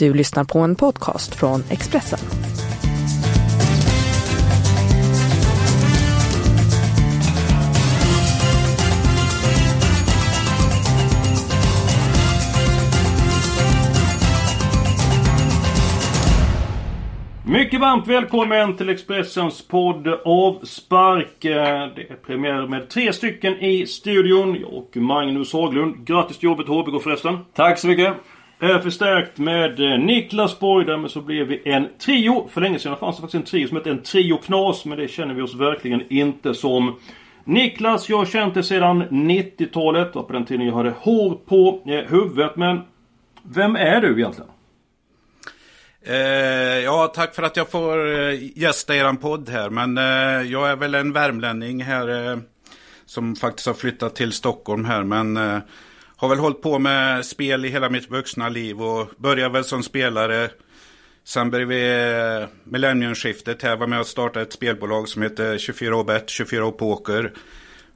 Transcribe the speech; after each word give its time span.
Du 0.00 0.14
lyssnar 0.14 0.44
på 0.44 0.58
en 0.58 0.76
podcast 0.76 1.34
från 1.34 1.62
Expressen. 1.70 2.18
Mycket 17.46 17.80
varmt 17.80 18.06
välkommen 18.06 18.76
till 18.76 18.88
Expressens 18.88 19.68
podd 19.68 20.08
Avspark. 20.24 21.44
Eh, 21.44 21.54
Det 21.96 22.10
är 22.10 22.16
premiär 22.26 22.66
med 22.66 22.88
tre 22.88 23.12
stycken 23.12 23.52
i 23.60 23.86
studion. 23.86 24.56
Jag 24.60 24.72
och 24.74 24.96
Magnus 24.96 25.52
Haglund. 25.52 26.06
Grattis 26.06 26.38
till 26.38 26.44
jobbet 26.46 26.68
HBK 26.68 27.02
förresten. 27.02 27.38
Tack 27.54 27.78
så 27.78 27.86
mycket. 27.86 28.14
Är 28.62 28.78
förstärkt 28.78 29.38
med 29.38 29.80
eh, 29.80 29.98
Niklas 29.98 30.58
Borg. 30.58 30.86
Därmed 30.86 31.10
så 31.10 31.20
blev 31.20 31.46
vi 31.46 31.62
en 31.64 31.88
trio. 31.98 32.48
För 32.48 32.60
länge 32.60 32.78
sedan 32.78 32.96
fanns 32.96 33.16
det 33.16 33.20
faktiskt 33.20 33.40
en 33.40 33.50
trio 33.50 33.68
som 33.68 33.76
hette 33.76 33.90
en 33.90 34.02
trio 34.02 34.36
knas. 34.36 34.84
Men 34.84 34.98
det 34.98 35.08
känner 35.08 35.34
vi 35.34 35.42
oss 35.42 35.54
verkligen 35.54 36.12
inte 36.12 36.54
som. 36.54 36.98
Niklas, 37.44 38.08
jag 38.08 38.16
har 38.16 38.24
känt 38.24 38.54
dig 38.54 38.62
sedan 38.62 39.02
90-talet. 39.02 40.12
På 40.12 40.28
den 40.32 40.44
tiden 40.44 40.66
jag 40.66 40.74
hade 40.74 40.90
hår 40.90 41.34
på 41.46 41.82
eh, 41.86 42.10
huvudet. 42.10 42.56
Men 42.56 42.80
vem 43.42 43.76
är 43.76 44.00
du 44.00 44.18
egentligen? 44.18 44.50
Eh, 46.02 46.14
ja, 46.84 47.12
tack 47.14 47.34
för 47.34 47.42
att 47.42 47.56
jag 47.56 47.70
får 47.70 48.20
eh, 48.20 48.58
gästa 48.58 48.96
eran 48.96 49.16
podd 49.16 49.48
här. 49.48 49.70
Men 49.70 49.98
eh, 49.98 50.50
jag 50.50 50.70
är 50.70 50.76
väl 50.76 50.94
en 50.94 51.12
värmlänning 51.12 51.82
här 51.82 52.30
eh, 52.32 52.38
som 53.06 53.36
faktiskt 53.36 53.66
har 53.66 53.74
flyttat 53.74 54.14
till 54.14 54.32
Stockholm 54.32 54.84
här. 54.84 55.04
Men 55.04 55.36
eh, 55.36 55.58
har 56.20 56.28
väl 56.28 56.38
hållit 56.38 56.62
på 56.62 56.78
med 56.78 57.26
spel 57.26 57.64
i 57.64 57.68
hela 57.68 57.90
mitt 57.90 58.10
vuxna 58.10 58.48
liv 58.48 58.82
och 58.82 59.10
började 59.16 59.52
väl 59.52 59.64
som 59.64 59.82
spelare. 59.82 60.50
Sen 61.24 61.50
bredvid 61.50 62.40
eh, 62.42 62.48
millenniumskiftet 62.64 63.62
här 63.62 63.76
var 63.76 63.86
med 63.86 64.00
och 64.00 64.06
startade 64.06 64.42
ett 64.42 64.52
spelbolag 64.52 65.08
som 65.08 65.22
heter 65.22 65.58
24bet, 65.58 66.22
24 66.26 66.70
Poker. 66.70 67.32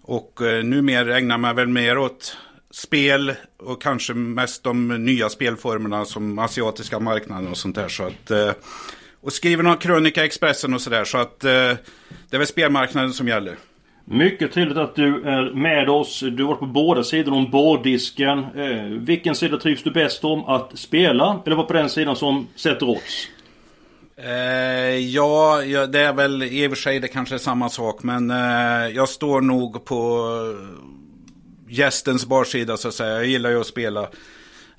Och 0.03 0.43
eh, 0.43 0.65
numera 0.65 1.19
ägnar 1.19 1.39
man 1.39 1.57
väl 1.57 1.69
mer 1.69 1.99
åt 1.99 2.37
spel 2.71 3.35
och 3.59 3.83
kanske 3.83 4.15
mest 4.15 4.65
de 4.65 4.89
nya 4.89 5.29
spelformerna 5.29 6.05
som 6.05 6.39
asiatiska 6.39 7.01
marknaden 7.01 7.49
och 7.49 7.57
sånt 7.57 7.77
där. 7.77 7.89
Så 7.89 8.07
att, 8.07 8.31
eh, 8.31 8.53
och 9.21 9.33
skriver 9.33 9.63
någon 9.63 9.77
krönika 9.77 10.23
i 10.23 10.27
Expressen 10.27 10.75
och 10.75 10.81
sådär. 10.81 11.05
Så 11.05 11.19
att 11.19 11.45
eh, 11.45 11.51
det 11.51 12.37
är 12.37 12.39
väl 12.39 12.47
spelmarknaden 12.47 13.13
som 13.13 13.29
gäller. 13.29 13.57
Mycket 14.05 14.53
trevligt 14.53 14.79
att 14.79 14.95
du 14.95 15.23
är 15.23 15.51
med 15.55 15.89
oss. 15.89 16.21
Du 16.21 16.43
har 16.43 16.49
varit 16.49 16.61
på 16.61 16.67
båda 16.67 17.05
sidor 17.05 17.33
om 17.33 17.51
borddisken. 17.51 18.39
Eh, 18.39 18.85
vilken 18.85 19.35
sida 19.35 19.57
trivs 19.57 19.83
du 19.83 19.91
bäst 19.91 20.25
om 20.25 20.45
att 20.45 20.79
spela? 20.79 21.41
Eller 21.47 21.57
var 21.57 21.65
på 21.65 21.73
den 21.73 21.91
sidan 21.91 22.17
som 22.17 22.49
sätter 22.55 22.89
odds? 22.89 23.29
Eh, 24.17 24.99
ja, 24.99 25.63
ja, 25.63 25.87
det 25.87 26.01
är 26.01 26.13
väl 26.13 26.43
i 26.43 26.67
och 26.67 26.71
för 26.71 26.77
sig 26.77 27.01
det 27.01 27.09
kanske 27.09 27.35
är 27.35 27.39
samma 27.39 27.69
sak. 27.69 28.03
Men 28.03 28.31
eh, 28.31 28.89
jag 28.95 29.09
står 29.09 29.41
nog 29.41 29.85
på 29.85 30.29
gästens 31.69 32.27
barsida 32.27 32.77
så 32.77 32.89
att 32.89 32.95
säga. 32.95 33.15
Jag 33.15 33.27
gillar 33.27 33.51
ju 33.51 33.61
att 33.61 33.67
spela. 33.67 34.09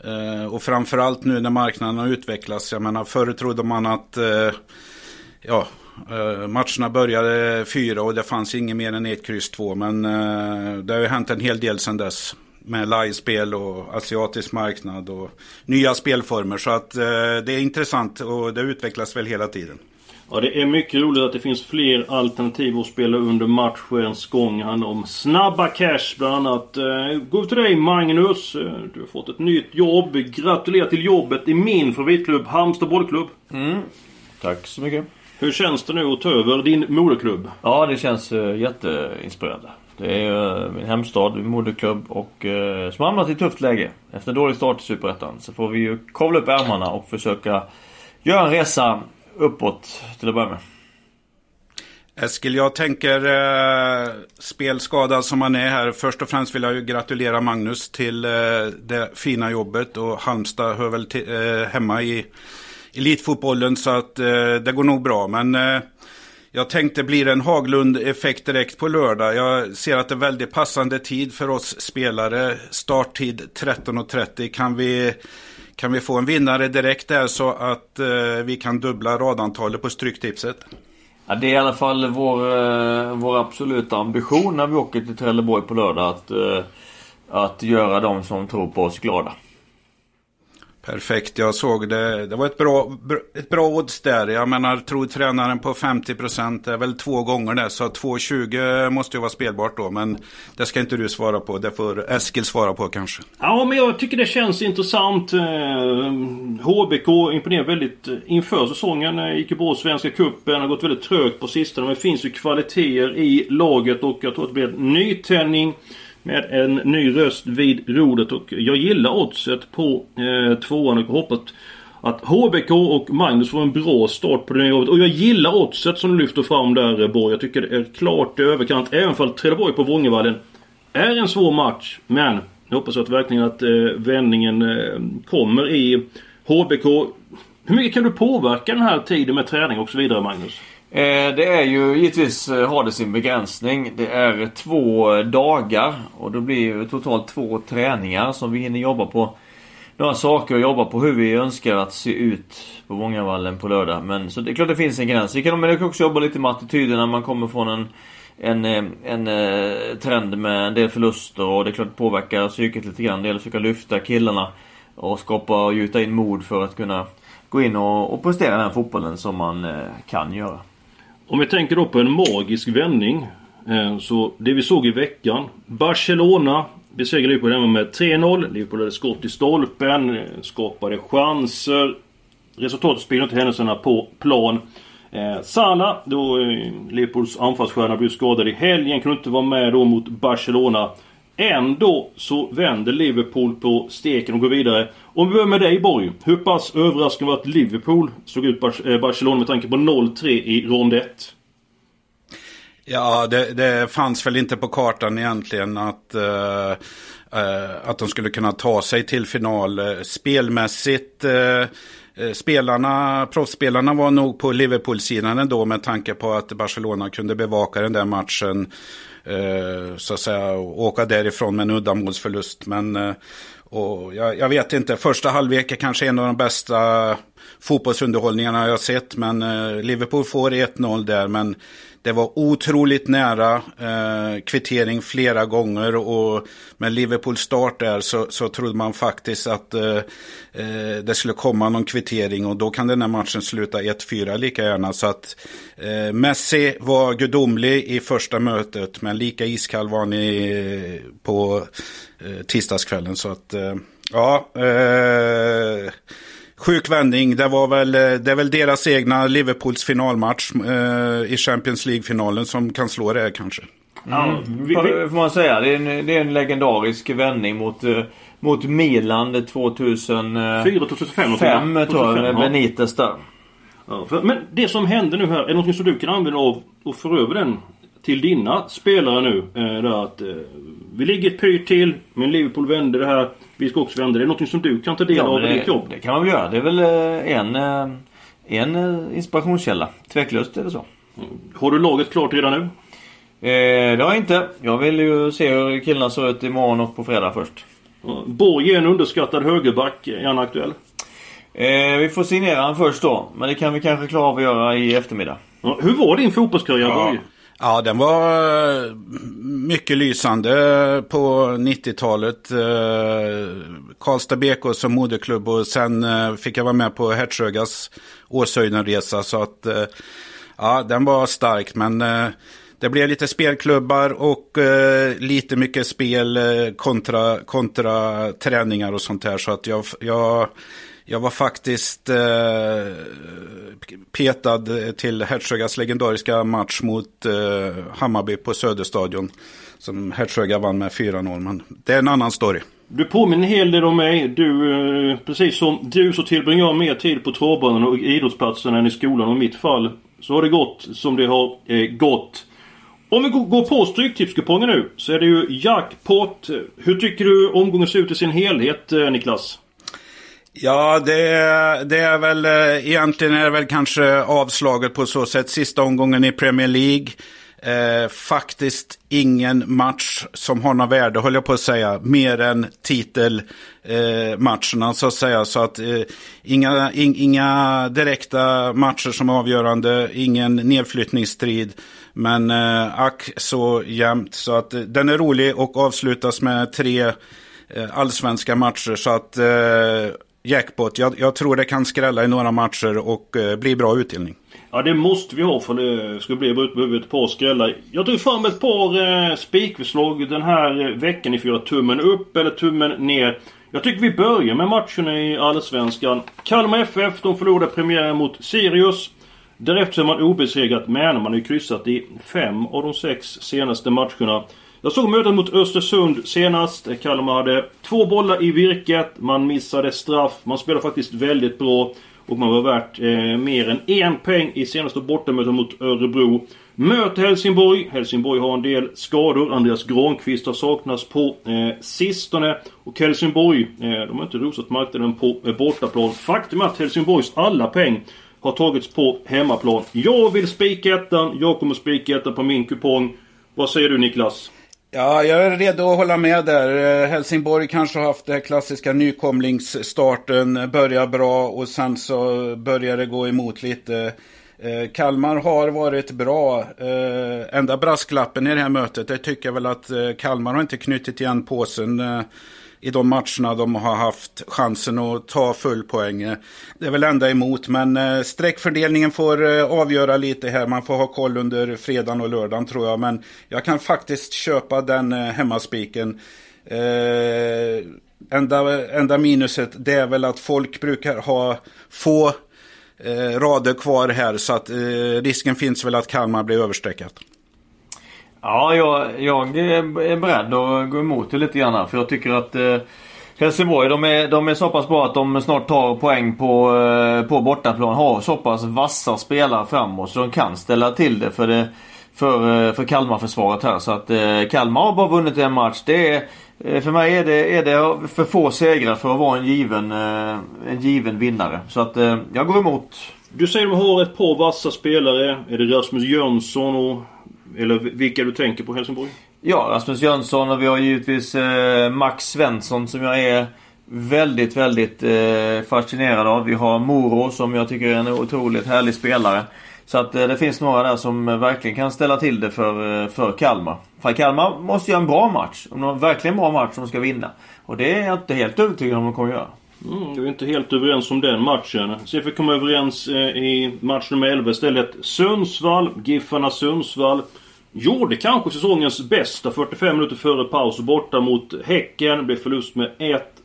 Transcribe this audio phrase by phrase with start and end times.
[0.03, 2.71] Eh, och framförallt nu när marknaden har utvecklats.
[2.71, 4.51] Jag menar förr trodde man att eh,
[5.41, 5.67] ja,
[6.09, 9.75] eh, matcherna började fyra och det fanns inget mer än ett kryss två.
[9.75, 12.35] Men eh, det har ju hänt en hel del sedan dess.
[12.67, 15.31] Med livespel och asiatisk marknad och
[15.65, 16.57] nya spelformer.
[16.57, 17.01] Så att eh,
[17.45, 19.79] det är intressant och det utvecklas väl hela tiden.
[20.31, 24.57] Ja, det är mycket roligt att det finns fler alternativ att spela under matchens gång.
[24.57, 26.77] Det handlar om snabba cash bland annat.
[27.29, 28.53] Gå till dig Magnus.
[28.93, 30.13] Du har fått ett nytt jobb.
[30.13, 33.27] Gratulerar till jobbet i min favoritklubb Halmstad bollklubb.
[34.41, 35.05] Tack så mycket.
[35.39, 37.51] Hur känns det nu att ta över din moderklubb?
[37.61, 39.69] Ja, det känns uh, jätteinspirerande.
[39.97, 40.31] Det är
[40.65, 43.91] uh, min hemstad, min moderklubb och uh, som hamnat i ett tufft läge.
[44.11, 47.63] Efter en dålig start i Superettan så får vi ju kavla upp ärmarna och försöka
[48.23, 49.01] göra en resa
[49.37, 50.59] uppåt till att börja med.
[52.17, 54.09] Eskil, jag tänker eh,
[54.39, 55.91] spelskadad som han är här.
[55.91, 58.31] Först och främst vill jag ju gratulera Magnus till eh,
[58.83, 59.97] det fina jobbet.
[59.97, 62.25] Och Halmstad hör väl till, eh, hemma i
[62.97, 65.27] elitfotbollen så att eh, det går nog bra.
[65.27, 65.81] Men eh,
[66.51, 69.35] jag tänkte blir det en Haglund-effekt direkt på lördag.
[69.35, 72.57] Jag ser att det är väldigt passande tid för oss spelare.
[72.69, 74.51] Starttid 13.30.
[74.51, 75.13] Kan vi,
[75.75, 78.07] kan vi få en vinnare direkt där så att eh,
[78.45, 80.57] vi kan dubbla radantalet på Stryktipset?
[81.27, 85.17] Ja, det är i alla fall vår, eh, vår absoluta ambition när vi åker till
[85.17, 86.63] Trelleborg på lördag att, eh,
[87.29, 89.33] att göra de som tror på oss glada.
[90.85, 92.27] Perfekt, jag såg det.
[92.27, 92.91] Det var ett bra,
[93.35, 94.27] ett bra odds där.
[94.27, 97.69] Jag menar, tror tränaren på 50% är väl två gånger det.
[97.69, 99.91] Så 2,20 måste ju vara spelbart då.
[99.91, 100.17] Men
[100.57, 101.57] det ska inte du svara på.
[101.57, 103.23] Det får Eskil svara på kanske.
[103.39, 105.33] Ja, men jag tycker det känns intressant.
[105.33, 105.39] Eh,
[106.61, 109.19] HBK imponerar väldigt eh, inför säsongen.
[109.19, 110.61] Eh, gick ju bra i Svenska Cupen.
[110.61, 111.87] Har gått väldigt trögt på sistone.
[111.87, 115.73] Men det finns ju kvaliteter i laget och jag tror att det blir en nytändning.
[116.27, 121.39] Med en ny röst vid rodret och jag gillar oddset på eh, tvåan och hoppas
[122.01, 124.89] att HBK och Magnus får en bra start på det nya jobbet.
[124.89, 127.33] Och jag gillar oddset som du lyfter fram där eh, Borg.
[127.33, 128.93] Jag tycker det är klart i överkant.
[128.93, 130.35] Även för Trelleborg på Vångevallen
[130.93, 131.99] är en svår match.
[132.07, 136.05] Men jag hoppas att verkligen att eh, vändningen eh, kommer i
[136.45, 136.85] HBK.
[137.65, 140.61] Hur mycket kan du påverka den här tiden med träning och så vidare Magnus?
[140.95, 143.91] Eh, det är ju givetvis eh, har det sin begränsning.
[143.95, 149.05] Det är två dagar och då blir det totalt två träningar som vi hinner jobba
[149.05, 149.37] på.
[149.97, 154.03] Några saker att jobba på hur vi önskar att se ut på Vångavallen på lördag.
[154.03, 155.35] Men så det är klart det finns en gräns.
[155.35, 157.87] Vi kan, men vi kan också jobba lite med attityden när man kommer från en
[158.37, 162.47] en, eh, en, en trend med en del förluster och det är klart det påverkar
[162.47, 163.21] psyket lite grann.
[163.21, 164.51] Det gäller att försöka lyfta killarna
[164.95, 167.05] och skapa och gjuta in mod för att kunna
[167.49, 169.67] gå in och, och prestera den fotbollen som man
[170.07, 170.59] kan göra.
[171.27, 173.27] Om vi tänker då på en magisk vändning.
[173.67, 175.45] Eh, så det vi såg i veckan.
[175.65, 178.53] Barcelona besegrade Liverpool hemma med 3-0.
[178.53, 180.17] Liverpool hade skott i stolpen.
[180.17, 181.95] Eh, skapade chanser.
[182.57, 184.61] Resultatet spelade inte händelserna på plan.
[185.11, 190.07] Eh, då eh, Liverpools anfallsstjärna blev skadad i helgen, kunde inte vara med då mot
[190.07, 190.89] Barcelona.
[191.37, 194.89] Ändå så vänder Liverpool på steken och går vidare.
[195.03, 196.11] Om vi börjar med dig Borg.
[196.23, 200.65] Hur pass överraskande var att Liverpool slog ut eh, Barcelona med tanke på 0-3 i
[200.67, 201.05] rond 1?
[202.85, 208.29] Ja, det, det, fanns väl inte på kartan egentligen att, uh, uh, att de skulle
[208.29, 209.79] kunna ta sig till final.
[210.03, 217.35] Spelmässigt, uh, spelarna, proffsspelarna var nog på Liverpool-sidan ändå med tanke på att Barcelona kunde
[217.35, 218.71] bevaka den där matchen.
[219.25, 222.65] Eh, så att säga, åka därifrån med en uddamålsförlust.
[222.65, 223.13] Men eh,
[223.69, 227.17] och jag, jag, vet inte, första halvlek är kanske en av de bästa
[227.59, 229.15] fotbollsunderhållningarna jag sett.
[229.15, 231.27] Men eh, Liverpool får 1-0 där.
[231.27, 231.55] Men
[232.05, 236.47] det var otroligt nära eh, kvittering flera gånger och
[236.77, 239.97] med Liverpools start där så, så trodde man faktiskt att eh,
[240.53, 244.63] eh, det skulle komma någon kvittering och då kan den här matchen sluta 1-4 lika
[244.63, 244.93] gärna.
[244.93, 245.35] Så att
[245.77, 251.67] eh, Messi var gudomlig i första mötet men lika iskall var ni på
[252.19, 253.15] eh, tisdagskvällen.
[253.15, 253.75] Så att eh,
[254.11, 255.91] ja eh,
[256.57, 257.35] sjuk vändning.
[257.35, 262.45] Det, var väl, eh, det är väl deras egna Liverpools finalmatch eh, i Champions League-finalen
[262.45, 263.61] som kan slå det kanske.
[264.07, 264.19] Mm.
[264.19, 265.59] Ja, vi, vi, får man säga.
[265.59, 268.03] Det är en, det är en legendarisk vändning mot, uh,
[268.39, 272.35] mot Milan 2004, 2005 5, tror jag.
[272.35, 273.13] Benitez där.
[273.87, 276.39] Ja, för, men det som händer nu här, är det något som du kan använda
[276.39, 277.57] av och föra över den
[278.05, 279.37] till dina spelare nu?
[279.37, 280.27] Eh, där att, eh,
[280.95, 283.29] vi ligger ett pyrt till, men Liverpool vänder det här.
[283.57, 284.25] Vi ska också vända det.
[284.25, 285.87] Är något som du kan ta del ja, av i ditt jobb?
[285.89, 286.49] Det kan man väl göra.
[286.49, 287.89] Det är väl eh, en, eh,
[288.47, 289.89] en eh, inspirationskälla.
[290.13, 290.85] Tveklöst är det så.
[291.17, 291.29] Mm.
[291.55, 292.61] Har du laget klart redan nu?
[293.49, 294.47] Eh, det har jag inte.
[294.61, 297.65] Jag vill ju se hur killarna ser ut imorgon och på fredag först.
[298.25, 300.07] Borg är en underskattad högerback.
[300.07, 300.73] Är han aktuell?
[301.53, 303.29] Eh, vi får signera han först då.
[303.35, 305.37] Men det kan vi kanske klara av att göra i eftermiddag.
[305.61, 306.95] Ja, hur var din fotbollskarriär ja.
[306.95, 307.19] Borg?
[307.59, 308.95] Ja, den var eh,
[309.43, 312.51] mycket lysande på 90-talet.
[312.51, 312.57] Eh,
[313.99, 317.91] Karlstad BK som moderklubb och sen eh, fick jag vara med på Hertsögas
[318.29, 319.23] Åshöjdenresa.
[319.23, 319.67] Så att
[320.57, 321.75] ja, den var stark.
[321.75, 321.99] Men
[322.79, 324.57] det blev lite spelklubbar och
[325.17, 326.39] lite mycket spel
[326.77, 329.37] kontra, kontra träningar och sånt här.
[329.37, 330.49] Så att jag, jag
[331.05, 332.15] jag var faktiskt eh,
[334.17, 334.65] petad
[334.97, 339.29] till Hertsögas legendariska match mot eh, Hammarby på Söderstadion.
[339.77, 341.39] Som Hertsöga vann med 4-0.
[341.39, 342.59] Men det är en annan story.
[342.87, 344.27] Du påminner en hel del om mig.
[344.27, 344.71] Du,
[345.11, 348.91] eh, precis som du så tillbringar jag mer tid på travbanan och idrottsplatsen än i
[348.91, 349.29] skolan.
[349.29, 352.45] Och i mitt fall så har det gått som det har eh, gått.
[353.09, 356.49] Om vi går på Stryktipskupongen nu så är det ju jackpot.
[356.77, 359.59] Hur tycker du omgången ser ut i sin helhet eh, Niklas?
[360.57, 361.21] Ja, det,
[361.85, 365.49] det är väl eh, egentligen är det väl kanske avslaget på så sätt.
[365.49, 367.07] Sista omgången i Premier League.
[367.57, 372.67] Eh, faktiskt ingen match som har något värde, höll jag på att säga, mer än
[372.81, 375.45] titelmatcherna eh, så att säga.
[375.45, 376.01] Så att eh,
[376.43, 381.73] inga, in, inga direkta matcher som är avgörande, ingen nedflyttningsstrid.
[382.13, 384.35] Men eh, ack så jämnt.
[384.35, 387.01] Så att eh, den är rolig och avslutas med tre
[387.69, 388.95] eh, allsvenska matcher.
[388.95, 389.45] Så att eh,
[390.45, 390.97] jackpot.
[390.97, 394.35] Jag, jag, tror det kan skrälla i några matcher och eh, bli bra utdelning.
[394.71, 396.49] Ja det måste vi ha för det ska bli
[396.97, 397.75] ett par skrällar.
[397.91, 398.99] Jag tog fram ett par
[399.29, 403.39] eh, spikförslag den här eh, veckan i fyra tummen upp eller tummen ner.
[403.71, 406.21] Jag tycker vi börjar med matcherna i Allsvenskan.
[406.43, 409.09] Kalmar FF de förlorade premiären mot Sirius.
[409.57, 413.89] Därefter är man obesegrat men man har ju kryssat i fem av de sex senaste
[413.89, 414.43] matcherna.
[414.85, 416.87] Jag såg mötet mot Östersund senast.
[416.87, 419.13] Eh, Kalmar hade två bollar i virket.
[419.17, 420.39] Man missade straff.
[420.43, 421.93] Man spelade faktiskt väldigt bra.
[422.25, 426.47] Och man var värt eh, mer än en peng i senaste bortamötet mot Örebro.
[426.75, 427.89] Möter Helsingborg.
[427.91, 429.53] Helsingborg har en del skador.
[429.53, 432.57] Andreas Granqvist har saknats på eh, sistone.
[432.83, 436.11] Och Helsingborg, eh, de har inte rosat marknaden på eh, bortaplan.
[436.11, 438.01] Faktum är att Helsingborgs alla peng
[438.39, 439.83] har tagits på hemmaplan.
[439.91, 441.37] Jag vill spika ettan.
[441.39, 443.17] Jag kommer spika ettan på min kupong.
[443.55, 444.51] Vad säger du Niklas?
[444.95, 447.03] Ja, jag är redo att hålla med där.
[447.03, 452.97] Eh, Helsingborg kanske har haft den klassiska nykomlingsstarten, eh, börjar bra och sen så börjar
[452.97, 454.13] det gå emot lite.
[454.59, 456.65] Eh, Kalmar har varit bra.
[457.51, 461.21] Enda brasklappen i det här mötet, det tycker jag väl att Kalmar har inte knutit
[461.21, 462.01] igen påsen
[462.85, 466.35] i de matcherna de har haft chansen att ta full poäng.
[466.79, 470.67] Det är väl ända emot, men sträckfördelningen streckfördelningen får eh, avgöra lite här.
[470.67, 474.81] Man får ha koll under fredagen och lördagen tror jag, men jag kan faktiskt köpa
[474.81, 476.19] den eh, hemmaspiken.
[476.65, 477.85] Eh,
[478.29, 482.27] enda, enda minuset det är väl att folk brukar ha få
[482.97, 484.75] eh, rader kvar här så att eh,
[485.23, 487.13] risken finns väl att Kalmar blir överstreckat.
[488.47, 491.87] Ja, jag, jag är beredd att gå emot det lite grann.
[491.87, 492.77] För jag tycker att eh,
[493.37, 497.27] Helsingborg de är, de är så pass bra att de snart tar poäng på, eh,
[497.27, 497.95] på bortaplan.
[497.95, 501.67] Har så pass vassa spelare framåt så de kan ställa till det för, det,
[502.15, 503.79] för, eh, för Kalmar-försvaret här.
[503.79, 505.81] Så att eh, Kalmar har bara vunnit en match.
[505.85, 506.23] Det är,
[506.59, 509.91] eh, för mig är det, är det för få segrar för att vara en given,
[509.91, 510.37] eh,
[510.69, 511.59] en given vinnare.
[511.69, 511.95] Så att
[512.33, 512.95] jag går emot.
[513.29, 515.37] Du säger att de har ett par vassa spelare.
[515.49, 517.01] Är det Rasmus Jönsson och
[517.57, 519.09] eller vilka du tänker på Helsingborg?
[519.41, 523.45] Ja, Rasmus Jönsson och vi har givetvis eh, Max Svensson som jag är
[523.85, 526.45] väldigt, väldigt eh, fascinerad av.
[526.45, 529.41] Vi har Moro som jag tycker är en otroligt härlig spelare.
[529.85, 533.09] Så att eh, det finns några där som verkligen kan ställa till det för, eh,
[533.09, 533.77] för Kalmar.
[534.01, 535.67] För Kalmar måste göra en bra match.
[535.71, 537.31] Om de har verkligen bra match som de ska vinna.
[537.65, 539.47] Och det är jag inte helt övertygad om de kommer göra.
[539.91, 541.95] Mm, vi är inte helt överens om den matchen.
[542.05, 544.95] Se vi kommer överens eh, i match nummer 11 istället.
[545.01, 547.21] Sundsvall, Giffarna Sundsvall.
[547.77, 552.25] Gjorde kanske säsongens bästa 45 minuter före paus borta mot Häcken.
[552.25, 552.91] Blev förlust med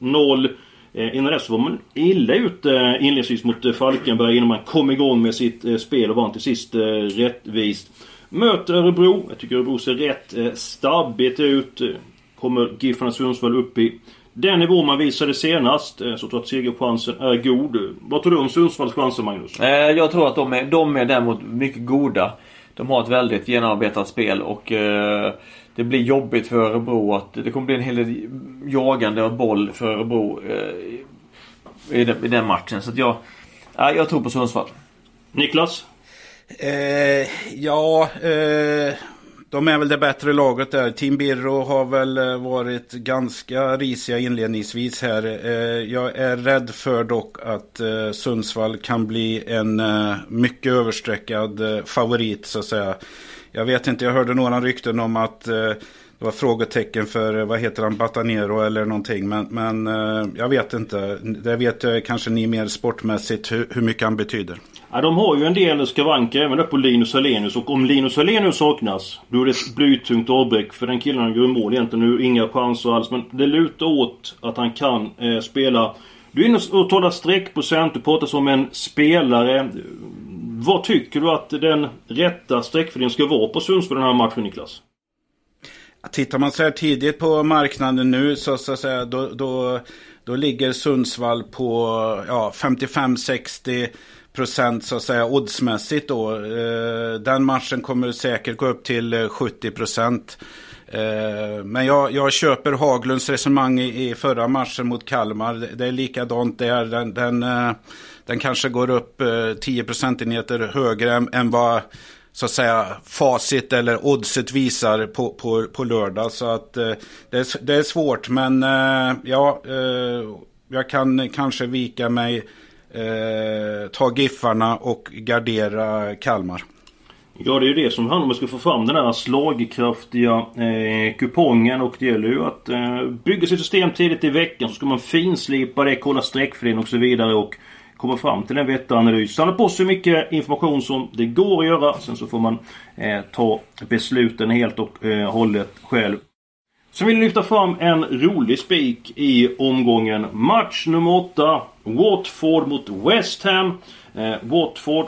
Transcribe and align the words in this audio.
1-0. 0.00 0.49
Eh, 0.92 1.16
innan 1.16 1.32
dess 1.32 1.50
var 1.50 1.58
man 1.58 1.78
illa 1.94 2.34
ute 2.34 2.76
eh, 2.76 2.94
inledningsvis 2.94 3.44
mot 3.44 3.64
eh, 3.64 3.72
Falkenberg 3.72 4.37
innan 4.37 4.49
man 4.49 4.64
kom 4.66 4.90
igång 4.90 5.22
med 5.22 5.34
sitt 5.34 5.64
eh, 5.64 5.76
spel 5.76 6.10
och 6.10 6.16
vann 6.16 6.32
till 6.32 6.40
sist 6.40 6.75
eh, 6.75 6.80
rättvist. 6.80 7.90
Möter 8.28 8.75
Örebro. 8.75 9.26
Jag 9.28 9.38
tycker 9.38 9.56
Örebro 9.56 9.78
ser 9.78 9.94
rätt 9.94 10.37
eh, 10.37 10.52
stabbigt 10.54 11.40
ut. 11.40 11.80
Kommer 12.40 12.70
Giffarna 12.80 13.10
Sundsvall 13.10 13.56
upp 13.56 13.78
i 13.78 14.00
den 14.32 14.58
nivå 14.58 14.82
man 14.82 14.99
visade 14.99 15.34
senast. 15.34 16.00
Eh, 16.00 16.16
så 16.16 16.25
jag 16.25 16.30
tror 16.30 16.40
att 16.40 16.49
segerchansen 16.49 17.20
är 17.20 17.37
god. 17.37 17.96
Vad 18.00 18.22
tror 18.22 18.32
du 18.32 18.38
om 18.38 18.49
Sundsvalls 18.49 18.94
chanser 18.94 19.22
Magnus? 19.22 19.60
Eh, 19.60 19.90
jag 19.90 20.10
tror 20.10 20.26
att 20.26 20.37
de 20.37 20.52
är, 20.52 20.64
de 20.64 20.96
är 20.96 21.04
däremot 21.04 21.42
mycket 21.42 21.87
goda. 21.87 22.32
De 22.80 22.90
har 22.90 23.02
ett 23.02 23.08
väldigt 23.08 23.49
genomarbetat 23.49 24.08
spel 24.08 24.42
och 24.42 24.72
eh, 24.72 25.32
det 25.75 25.84
blir 25.84 26.02
jobbigt 26.02 26.49
för 26.49 26.56
Örebro 26.56 27.14
att 27.14 27.32
det 27.32 27.50
kommer 27.50 27.66
bli 27.66 27.75
en 27.75 27.80
hel 27.80 27.96
del 27.96 28.28
jagande 28.66 29.22
av 29.22 29.37
boll 29.37 29.70
för 29.72 29.87
Örebro 29.87 30.42
eh, 30.49 31.99
i, 31.99 32.04
den, 32.04 32.25
i, 32.25 32.28
den, 32.28 32.46
matchen. 32.46 32.82
Så 32.82 32.90
att 32.90 32.96
jag, 32.96 33.16
ja, 33.76 33.92
jag 33.92 34.08
tror 34.08 34.20
på 34.20 34.30
Sundsvall. 34.30 34.68
Niklas? 35.32 35.84
Eh, 36.58 37.28
ja, 37.54 38.08
eh, 38.22 38.94
de 39.50 39.69
är 39.69 39.78
väl 39.78 39.88
det 39.88 39.99
bättre 39.99 40.33
laget 40.33 40.71
där. 40.71 40.90
Team 40.90 41.16
Birro 41.16 41.62
har 41.62 41.85
väl 41.85 42.19
eh, 42.19 42.37
varit 42.37 42.92
ganska 42.92 43.76
risiga 43.76 44.19
inledningsvis 44.19 45.02
här. 45.02 45.26
Eh, 45.47 45.52
jag 45.92 46.16
är 46.16 46.37
rädd 46.37 46.71
för 46.71 47.04
dock 47.04 47.37
att 47.42 47.80
eh, 47.80 48.11
Sundsvall 48.12 48.76
kan 48.76 49.07
bli 49.07 49.45
en 49.47 49.83
mycket 50.28 50.73
överstreckad 50.73 51.61
favorit 51.85 52.47
så 52.47 52.59
att 52.59 52.64
säga. 52.64 52.95
Jag 53.52 53.64
vet 53.64 53.87
inte, 53.87 54.04
jag 54.04 54.12
hörde 54.12 54.35
några 54.35 54.61
rykten 54.61 55.00
om 55.00 55.16
att 55.16 55.40
det 55.40 55.76
var 56.19 56.30
frågetecken 56.30 57.07
för, 57.07 57.45
vad 57.45 57.61
heter 57.61 57.83
han, 57.83 57.97
Batanero 57.97 58.61
eller 58.61 58.85
någonting. 58.85 59.28
Men, 59.28 59.47
men 59.50 59.87
jag 60.37 60.49
vet 60.49 60.73
inte. 60.73 61.19
Det 61.23 61.57
vet 61.57 62.04
kanske 62.07 62.30
ni 62.30 62.47
mer 62.47 62.66
sportmässigt 62.66 63.52
hur, 63.52 63.69
hur 63.71 63.83
mycket 63.83 64.02
han 64.02 64.16
betyder. 64.16 64.59
Ja, 64.92 65.00
de 65.00 65.16
har 65.16 65.37
ju 65.37 65.44
en 65.44 65.54
del 65.54 65.87
skavanker 65.87 66.40
även 66.40 66.59
där 66.59 66.64
på 66.64 66.76
Linus 66.76 67.14
Alenius 67.14 67.56
och 67.56 67.70
om 67.70 67.85
Linus 67.85 68.18
Alenius 68.18 68.56
saknas 68.56 69.20
då 69.28 69.40
är 69.40 69.44
det 69.44 69.50
ett 69.50 69.75
blytungt 69.76 70.30
avbräck 70.30 70.73
för 70.73 70.87
den 70.87 71.00
killen 71.00 71.35
gör 71.35 71.47
mål 71.47 71.73
egentligen 71.73 72.11
nu. 72.11 72.25
Inga 72.25 72.49
chanser 72.49 72.97
alls 72.97 73.11
men 73.11 73.25
det 73.30 73.47
lutar 73.47 73.87
åt 73.87 74.37
att 74.40 74.56
han 74.56 74.73
kan 74.73 75.11
eh, 75.18 75.40
spela. 75.40 75.94
Du 76.32 76.42
är 76.42 76.47
inne 76.47 76.59
och 76.70 76.90
talar 76.90 77.11
streckprocent, 77.11 77.94
du 77.94 78.00
pratar 78.00 78.26
som 78.26 78.49
en 78.49 78.68
spelare. 78.73 79.70
Vad 80.42 80.85
tycker 80.85 81.20
du 81.20 81.30
att 81.30 81.50
den 81.50 81.87
rätta 82.09 82.62
streckfördelningen 82.62 83.11
ska 83.11 83.26
vara 83.26 83.49
på 83.49 83.61
Sundsvall 83.61 83.99
den 83.99 84.06
här 84.06 84.14
matchen 84.14 84.42
Niklas? 84.42 84.82
Tittar 86.12 86.38
man 86.38 86.50
så 86.50 86.62
här 86.62 86.70
tidigt 86.70 87.18
på 87.18 87.42
marknaden 87.42 88.11
nu 88.11 88.37
så, 88.37 88.56
så 88.59 88.73
att 88.73 88.78
säga, 88.78 89.04
då, 89.04 89.28
då, 89.28 89.80
då 90.25 90.37
ligger 90.37 90.73
Sundsvall 90.73 91.42
på 91.42 91.75
ja, 92.28 92.52
55-60 92.54 93.88
procent 94.32 94.84
så 94.84 94.96
att 94.96 95.02
säga 95.02 95.26
oddsmässigt 95.26 96.08
då. 96.08 96.34
Eh, 96.34 97.14
den 97.14 97.44
matchen 97.44 97.80
kommer 97.80 98.12
säkert 98.12 98.56
gå 98.56 98.66
upp 98.66 98.84
till 98.84 99.12
eh, 99.12 99.28
70 99.28 99.70
procent. 99.70 100.38
Eh, 100.87 101.64
men 101.64 101.87
jag, 101.87 102.12
jag 102.12 102.32
köper 102.32 102.72
Haglunds 102.72 103.28
resonemang 103.28 103.80
i, 103.80 104.10
i 104.10 104.14
förra 104.14 104.49
matchen 104.49 104.87
mot 104.87 105.04
Kalmar. 105.04 105.68
Det 105.75 105.87
är 105.87 105.92
likadant 105.92 106.58
där. 106.58 106.84
Den, 106.84 107.14
den, 107.14 107.44
den 108.26 108.38
kanske 108.38 108.68
går 108.68 108.90
upp 108.90 109.22
10 109.60 109.84
procentenheter 109.84 110.70
högre 110.75 111.14
än, 111.14 111.28
än 111.32 111.50
vad 111.50 111.80
så 112.32 112.44
att 112.44 112.50
säga 112.50 112.87
facit 113.04 113.72
eller 113.72 114.06
oddset 114.06 114.52
visar 114.52 115.06
på, 115.06 115.28
på, 115.28 115.66
på 115.72 115.84
lördag. 115.84 116.32
Så 116.32 116.46
att 116.46 116.72
det, 116.72 116.96
är, 117.30 117.64
det 117.64 117.75
är 117.75 117.82
svårt 117.82 118.28
men 118.28 118.62
ja, 119.25 119.62
jag 120.68 120.88
kan 120.88 121.28
kanske 121.28 121.66
vika 121.66 122.08
mig 122.08 122.46
eh, 122.94 123.90
ta 123.92 124.12
Giffarna 124.16 124.76
och 124.76 125.09
gardera 125.12 126.16
Kalmar. 126.16 126.62
Ja 127.44 127.61
det 127.61 127.66
är 127.66 127.68
ju 127.68 127.85
det 127.85 127.90
som 127.90 128.06
handlar 128.06 128.25
om 128.25 128.30
att 128.30 128.37
ska 128.37 128.47
få 128.47 128.59
fram 128.59 128.87
den 128.87 128.97
här 128.97 129.12
slagkraftiga 129.12 130.47
eh, 130.56 131.16
kupongen 131.18 131.80
och 131.80 131.97
det 131.99 132.06
gäller 132.06 132.28
ju 132.28 132.44
att 132.44 132.68
eh, 132.68 133.02
bygga 133.25 133.47
sitt 133.47 133.59
system 133.59 133.90
tidigt 133.92 134.25
i 134.25 134.30
veckan 134.30 134.68
så 134.68 134.75
ska 134.75 134.87
man 134.87 134.99
finslipa 134.99 135.85
det, 135.85 135.97
kolla 135.97 136.23
streckfördelning 136.23 136.82
och 136.82 136.88
så 136.88 136.99
vidare 136.99 137.35
och 137.35 137.56
komma 137.97 138.16
fram 138.16 138.42
till 138.42 138.59
en 138.59 138.66
vettig 138.66 138.94
analys. 138.94 139.35
Samla 139.35 139.52
på 139.52 139.68
sig 139.68 139.87
mycket 139.87 140.32
information 140.32 140.82
som 140.82 141.09
det 141.12 141.26
går 141.26 141.62
att 141.62 141.68
göra. 141.68 141.99
Sen 141.99 142.16
så 142.16 142.26
får 142.26 142.38
man 142.38 142.59
eh, 142.97 143.20
ta 143.32 143.61
besluten 143.88 144.50
helt 144.50 144.78
och 144.78 145.04
eh, 145.04 145.30
hållet 145.30 145.75
själv. 145.82 146.16
Så 146.92 147.04
vill 147.04 147.16
jag 147.16 147.25
lyfta 147.25 147.42
fram 147.42 147.76
en 147.80 148.04
rolig 148.04 148.59
spik 148.59 149.12
i 149.16 149.56
omgången. 149.59 150.26
Match 150.32 150.87
nummer 150.87 151.11
8. 151.11 151.62
Watford 151.82 152.68
mot 152.68 152.88
West 152.88 153.44
Ham. 153.44 153.78
Eh, 154.14 154.35
Watford, 154.42 155.06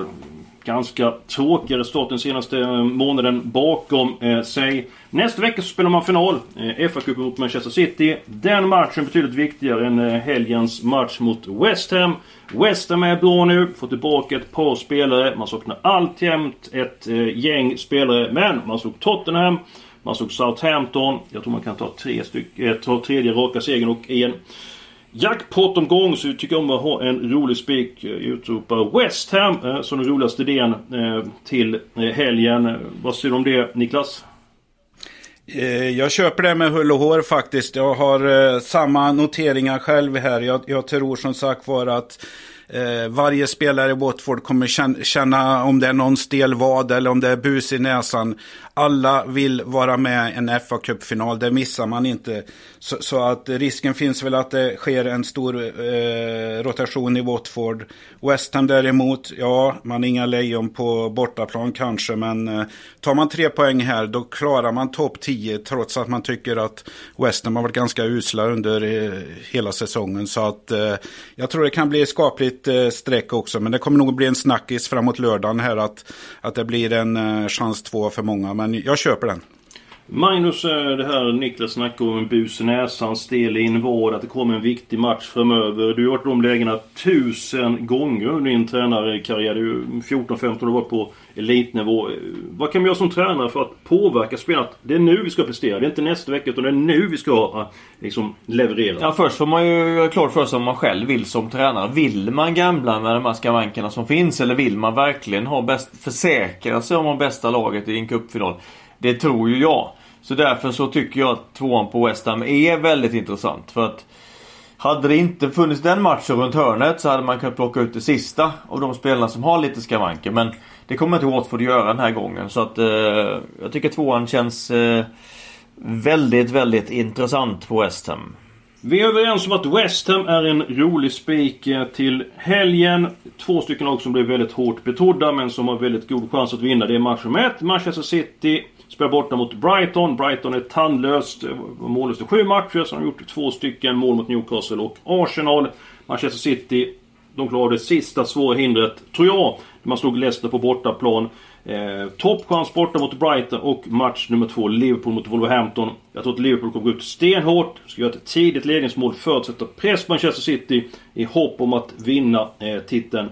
ganska 0.65 1.15
tråkigare 1.27 1.85
start 1.85 2.09
den 2.09 2.19
senaste 2.19 2.59
eh, 2.59 2.85
månaden 2.85 3.51
bakom 3.51 4.15
eh, 4.21 4.43
sig. 4.43 4.89
Nästa 5.11 5.43
vecka 5.43 5.63
så 5.63 5.69
spelar 5.69 5.91
man 5.91 6.05
final. 6.05 6.35
Eh, 6.35 6.89
FA-cupen 6.89 7.19
mot 7.19 7.39
Manchester 7.39 7.71
City. 7.71 8.17
Den 8.27 8.69
matchen 8.69 9.05
betydligt 9.05 9.35
viktigare 9.35 9.87
än 9.87 9.99
eh, 9.99 10.21
helgens 10.21 10.83
match 10.83 11.21
mot 11.21 11.47
West 11.47 11.91
Ham. 11.91 12.17
West 12.53 12.91
Ham 12.91 13.03
är 13.03 13.17
bra 13.17 13.45
nu, 13.45 13.69
får 13.77 13.87
tillbaka 13.87 14.37
ett 14.37 14.53
par 14.53 14.75
spelare. 14.75 15.37
Man 15.37 15.47
saknar 15.47 15.79
alltjämt 15.83 16.69
ett 16.73 17.07
eh, 17.07 17.39
gäng 17.39 17.79
spelare. 17.79 18.33
Men 18.33 18.61
man 18.67 18.79
slog 18.79 19.01
Tottenham. 19.01 19.59
Man 20.03 20.15
såg 20.15 20.33
Southampton. 20.33 21.19
Jag 21.31 21.43
tror 21.43 21.53
man 21.53 21.63
kan 21.63 21.77
ta 21.77 21.95
tre 21.99 22.25
styck, 22.25 22.59
eh, 22.59 22.75
ta 22.75 23.03
tredje 23.07 23.33
raka 23.33 23.61
segern 23.61 23.89
och 23.89 24.11
en 24.11 24.33
jackpot-omgång. 25.11 26.17
Så 26.17 26.29
vi 26.29 26.37
tycker 26.37 26.59
om 26.59 26.71
att 26.71 26.83
ha 26.83 27.03
en 27.03 27.31
rolig 27.31 27.57
spik. 27.57 28.05
Eh, 28.05 28.11
Utropar 28.11 28.99
West 28.99 29.33
Ham 29.33 29.59
eh, 29.65 29.83
som 29.83 29.99
den 29.99 30.09
roligaste 30.09 30.43
idén 30.43 30.71
eh, 30.71 31.25
till 31.45 31.75
eh, 31.75 32.03
helgen. 32.03 32.77
Vad 33.03 33.15
säger 33.15 33.31
du 33.31 33.37
om 33.37 33.45
det 33.45 33.75
Niklas? 33.75 34.25
Eh, 35.47 35.89
jag 35.91 36.11
köper 36.13 36.43
det 36.43 36.55
med 36.55 36.71
hull 36.71 36.93
och 36.93 36.99
hår 36.99 37.23
faktiskt. 37.23 37.77
Jag 37.77 37.95
har 37.95 38.61
samma 38.61 39.13
noteringar 39.13 39.79
själv 39.79 40.17
här. 40.17 40.41
Jag, 40.41 40.61
jag 40.67 40.87
tror 40.87 41.17
som 41.17 41.35
sagt 41.35 41.69
var 41.69 41.87
att 41.87 42.27
Eh, 42.73 43.09
varje 43.09 43.47
spelare 43.47 43.91
i 43.91 43.95
Watford 43.95 44.43
kommer 44.43 44.67
känna, 45.05 45.65
om 45.65 45.81
det 45.81 45.87
är 45.87 45.93
någon 45.93 46.17
stel 46.17 46.55
vad 46.55 46.93
eller 46.93 47.11
om 47.11 47.21
det 47.21 47.29
är 47.29 47.37
bus 47.37 47.73
i 47.73 47.79
näsan. 47.79 48.39
Alla 48.75 49.25
vill 49.27 49.63
vara 49.65 49.97
med 49.97 50.33
i 50.33 50.37
en 50.37 50.61
fa 50.69 50.79
Cup-final, 50.79 51.39
det 51.39 51.51
missar 51.51 51.87
man 51.87 52.07
inte. 52.07 52.43
Så, 52.79 52.97
så, 53.01 53.23
att 53.23 53.49
risken 53.49 53.95
finns 53.95 54.23
väl 54.23 54.35
att 54.35 54.51
det 54.51 54.77
sker 54.77 55.05
en 55.05 55.25
stor 55.25 55.63
eh, 55.65 56.63
rotation 56.63 57.17
i 57.17 57.21
Watford. 57.21 57.85
West 58.21 58.55
Ham 58.55 58.67
däremot, 58.67 59.33
ja, 59.39 59.77
man 59.83 60.05
är 60.05 60.09
inga 60.09 60.27
lejon 60.27 60.69
på 60.69 61.11
bortaplan 61.11 61.73
kanske, 61.73 62.17
men 62.17 62.49
eh, 62.49 62.63
tar 63.01 63.15
man 63.15 63.29
tre 63.29 63.49
poäng 63.49 63.81
här 63.81 64.07
då 64.07 64.23
klarar 64.23 64.73
man 64.73 64.91
topp 64.91 65.21
10 65.21 65.59
trots 65.59 65.97
att 65.97 66.09
man 66.09 66.23
tycker 66.23 66.57
att 66.57 66.89
West 67.19 67.45
Ham 67.45 67.57
har 67.57 67.63
varit 67.63 67.75
ganska 67.75 68.05
usla 68.05 68.47
under 68.47 68.83
eh, 68.83 69.19
hela 69.51 69.73
säsongen. 69.73 70.27
Så 70.27 70.47
att 70.49 70.71
eh, 70.71 70.95
jag 71.35 71.51
tror 71.51 71.65
det 71.65 71.71
kan 71.71 71.89
bli 71.89 72.07
skapligt 72.07 72.62
eh, 72.69 72.89
streck 72.89 73.33
också, 73.33 73.61
men 73.61 73.73
det 73.73 73.79
kommer 73.79 73.99
nog 73.99 74.15
bli 74.15 74.27
en 74.27 74.35
snackis 74.35 74.89
framåt 74.89 75.19
lördagen 75.19 75.61
här 75.61 75.77
att, 75.77 76.13
att 76.41 76.55
det 76.55 76.65
blir 76.65 76.93
en 76.93 77.17
eh, 77.17 77.49
chans 77.49 77.83
två 77.83 78.11
för 78.11 78.23
många 78.23 78.55
men 78.55 78.75
jag 78.75 78.99
köper 78.99 79.27
den. 79.27 79.41
Magnus, 80.07 80.65
eh, 80.65 80.97
det 80.97 81.05
här 81.05 81.33
Niklas 81.33 81.73
snackade 81.73 82.11
om 82.11 82.19
en 82.19 82.27
bus 82.27 82.61
i 82.61 82.65
näsan, 82.65 83.17
stel 83.17 83.57
in 83.57 83.81
vård, 83.81 84.15
att 84.15 84.21
det 84.21 84.27
kommer 84.27 84.55
en 84.55 84.63
viktig 84.63 84.99
match 84.99 85.27
framöver. 85.27 85.95
Du 85.95 86.05
har 86.05 86.11
varit 86.11 86.27
i 86.27 86.29
de 86.29 86.43
lägena 86.43 86.79
tusen 87.05 87.87
gånger 87.87 88.27
under 88.27 88.51
din 88.51 88.67
tränarkarriär. 88.67 89.55
Du 89.55 89.85
14-15 90.09 90.69
år 90.69 90.81
på 90.81 91.13
elitnivå. 91.35 92.09
Eh, 92.09 92.15
vad 92.51 92.73
kan 92.73 92.83
vi 92.83 92.87
göra 92.87 92.97
som 92.97 93.11
tränare 93.11 93.49
för 93.49 93.63
att 93.63 93.85
påverka 93.85 94.37
spelarna? 94.37 94.69
Det 94.83 94.95
är 94.95 94.99
nu 94.99 95.23
vi 95.23 95.31
ska 95.31 95.43
prestera. 95.43 95.81
Det 95.81 95.87
är 95.87 95.91
inte 95.91 96.03
nästa 96.03 96.33
vecka 96.33 96.51
utan 96.51 96.65
det 96.65 96.71
är 96.71 96.73
nu 96.73 97.07
vi 97.07 97.17
ska 97.17 97.33
eh, 97.33 97.67
liksom 97.99 98.35
leverera. 98.47 98.97
Ja, 99.01 99.13
först 99.13 99.37
får 99.37 99.47
man 99.47 99.67
ju 99.67 99.95
göra 99.95 100.09
klart 100.09 100.33
för 100.33 100.45
sig 100.45 100.59
vad 100.59 100.67
man 100.67 100.77
själv 100.77 101.09
vill 101.09 101.25
som 101.25 101.51
tränare. 101.51 101.91
Vill 101.93 102.31
man 102.31 102.55
gambla 102.55 103.01
med 103.01 103.15
de 103.15 103.25
här 103.25 103.33
skavankerna 103.33 103.91
som 103.91 104.07
finns? 104.07 104.41
Eller 104.41 104.55
vill 104.55 104.79
man 104.79 104.95
verkligen 104.95 105.47
ha 105.47 105.63
bäst, 105.63 106.05
försäkra 106.05 106.83
sig 106.83 106.97
om 106.97 107.07
att 107.07 107.19
bästa 107.19 107.51
laget 107.51 107.89
i 107.89 107.99
en 107.99 108.09
cupfinal? 108.09 108.55
Det 109.03 109.15
tror 109.15 109.51
ju 109.51 109.59
jag. 109.59 109.91
Så 110.21 110.35
därför 110.35 110.71
så 110.71 110.87
tycker 110.87 111.21
jag 111.21 111.31
att 111.31 111.55
tvåan 111.55 111.91
på 111.91 112.07
West 112.07 112.27
Ham 112.27 112.43
är 112.43 112.77
väldigt 112.77 113.15
intressant. 113.15 113.71
För 113.71 113.87
att 113.87 114.05
hade 114.77 115.09
det 115.09 115.17
inte 115.17 115.51
funnits 115.51 115.81
den 115.81 116.03
matchen 116.03 116.37
runt 116.37 116.55
hörnet 116.55 117.01
så 117.01 117.09
hade 117.09 117.23
man 117.23 117.39
kunnat 117.39 117.57
plocka 117.57 117.81
ut 117.81 117.95
det 117.95 118.01
sista 118.01 118.53
av 118.69 118.81
de 118.81 118.95
spelarna 118.95 119.29
som 119.29 119.45
har 119.45 119.59
lite 119.59 119.81
skavanker. 119.81 120.31
Men 120.31 120.53
det 120.87 120.97
kommer 120.97 121.17
inte 121.17 121.27
Watford 121.27 121.61
att 121.61 121.67
göra 121.67 121.85
den 121.85 121.99
här 121.99 122.11
gången. 122.11 122.51
Så 122.51 122.61
att 122.61 122.79
eh, 122.79 122.87
jag 123.63 123.73
tycker 123.73 123.89
tvåan 123.89 124.27
känns 124.27 124.71
eh, 124.71 125.05
väldigt, 125.77 126.51
väldigt 126.51 126.91
intressant 126.91 127.69
på 127.69 127.81
West 127.81 128.07
Ham. 128.07 128.37
Vi 128.85 129.01
är 129.01 129.09
överens 129.09 129.47
om 129.47 129.53
att 129.53 129.67
West 129.67 130.09
Ham 130.09 130.29
är 130.29 130.45
en 130.45 130.63
rolig 130.63 131.13
spik 131.13 131.67
eh, 131.67 131.85
till 131.85 132.25
helgen. 132.37 133.09
Två 133.37 133.61
stycken 133.61 133.87
lag 133.87 134.01
som 134.03 134.13
blev 134.13 134.27
väldigt 134.27 134.53
hårt 134.53 134.85
betrodda 134.85 135.33
men 135.33 135.51
som 135.51 135.69
har 135.69 135.79
väldigt 135.79 136.09
god 136.09 136.31
chans 136.31 136.55
att 136.55 136.61
vinna. 136.61 136.87
Det 136.87 136.95
är 136.95 136.99
match 136.99 137.25
nummer 137.25 137.47
ett. 137.47 137.61
Manchester 137.61 138.03
City 138.03 138.65
spelar 138.89 139.11
borta 139.11 139.37
mot 139.37 139.55
Brighton. 139.55 140.17
Brighton 140.17 140.55
är 140.55 140.61
tandlöst. 140.61 141.45
Eh, 141.45 141.51
mållöst 141.81 142.21
i 142.21 142.25
sju 142.25 142.45
matcher. 142.45 142.85
Så 142.85 142.97
har 142.97 143.01
de 143.01 143.07
gjort 143.07 143.27
två 143.27 143.51
stycken 143.51 143.97
mål 143.97 144.17
mot 144.17 144.29
Newcastle 144.29 144.77
och 144.77 144.99
Arsenal. 145.05 145.69
Manchester 146.07 146.39
City, 146.39 146.95
de 147.35 147.49
klarade 147.49 147.75
det 147.75 147.79
sista 147.79 148.25
svåra 148.25 148.57
hindret, 148.57 149.03
tror 149.17 149.27
jag. 149.27 149.59
Man 149.83 149.99
slog 149.99 150.17
Leicester 150.17 150.49
på 150.49 150.59
bortaplan. 150.59 151.29
Eh, 151.65 152.09
Toppchans 152.19 152.75
borta 152.75 152.99
mot 152.99 153.19
Brighton 153.19 153.61
och 153.61 153.85
match 153.87 154.27
nummer 154.31 154.49
två 154.49 154.69
Liverpool 154.69 155.15
mot 155.15 155.29
Wolverhampton. 155.29 155.91
Jag 156.13 156.23
tror 156.23 156.33
att 156.33 156.41
Liverpool 156.41 156.73
kommer 156.73 156.85
gå 156.85 156.91
ut 156.91 157.03
stenhårt. 157.03 157.81
Ska 157.87 158.01
göra 158.01 158.13
ett 158.13 158.25
tidigt 158.25 158.65
ledningsmål 158.65 159.15
för 159.15 159.37
att 159.37 159.47
sätta 159.47 159.65
press 159.65 160.05
på 160.05 160.13
Manchester 160.13 160.43
City 160.43 160.89
i 161.15 161.25
hopp 161.25 161.61
om 161.61 161.73
att 161.73 161.95
vinna 162.05 162.49
eh, 162.59 162.79
titeln. 162.79 163.29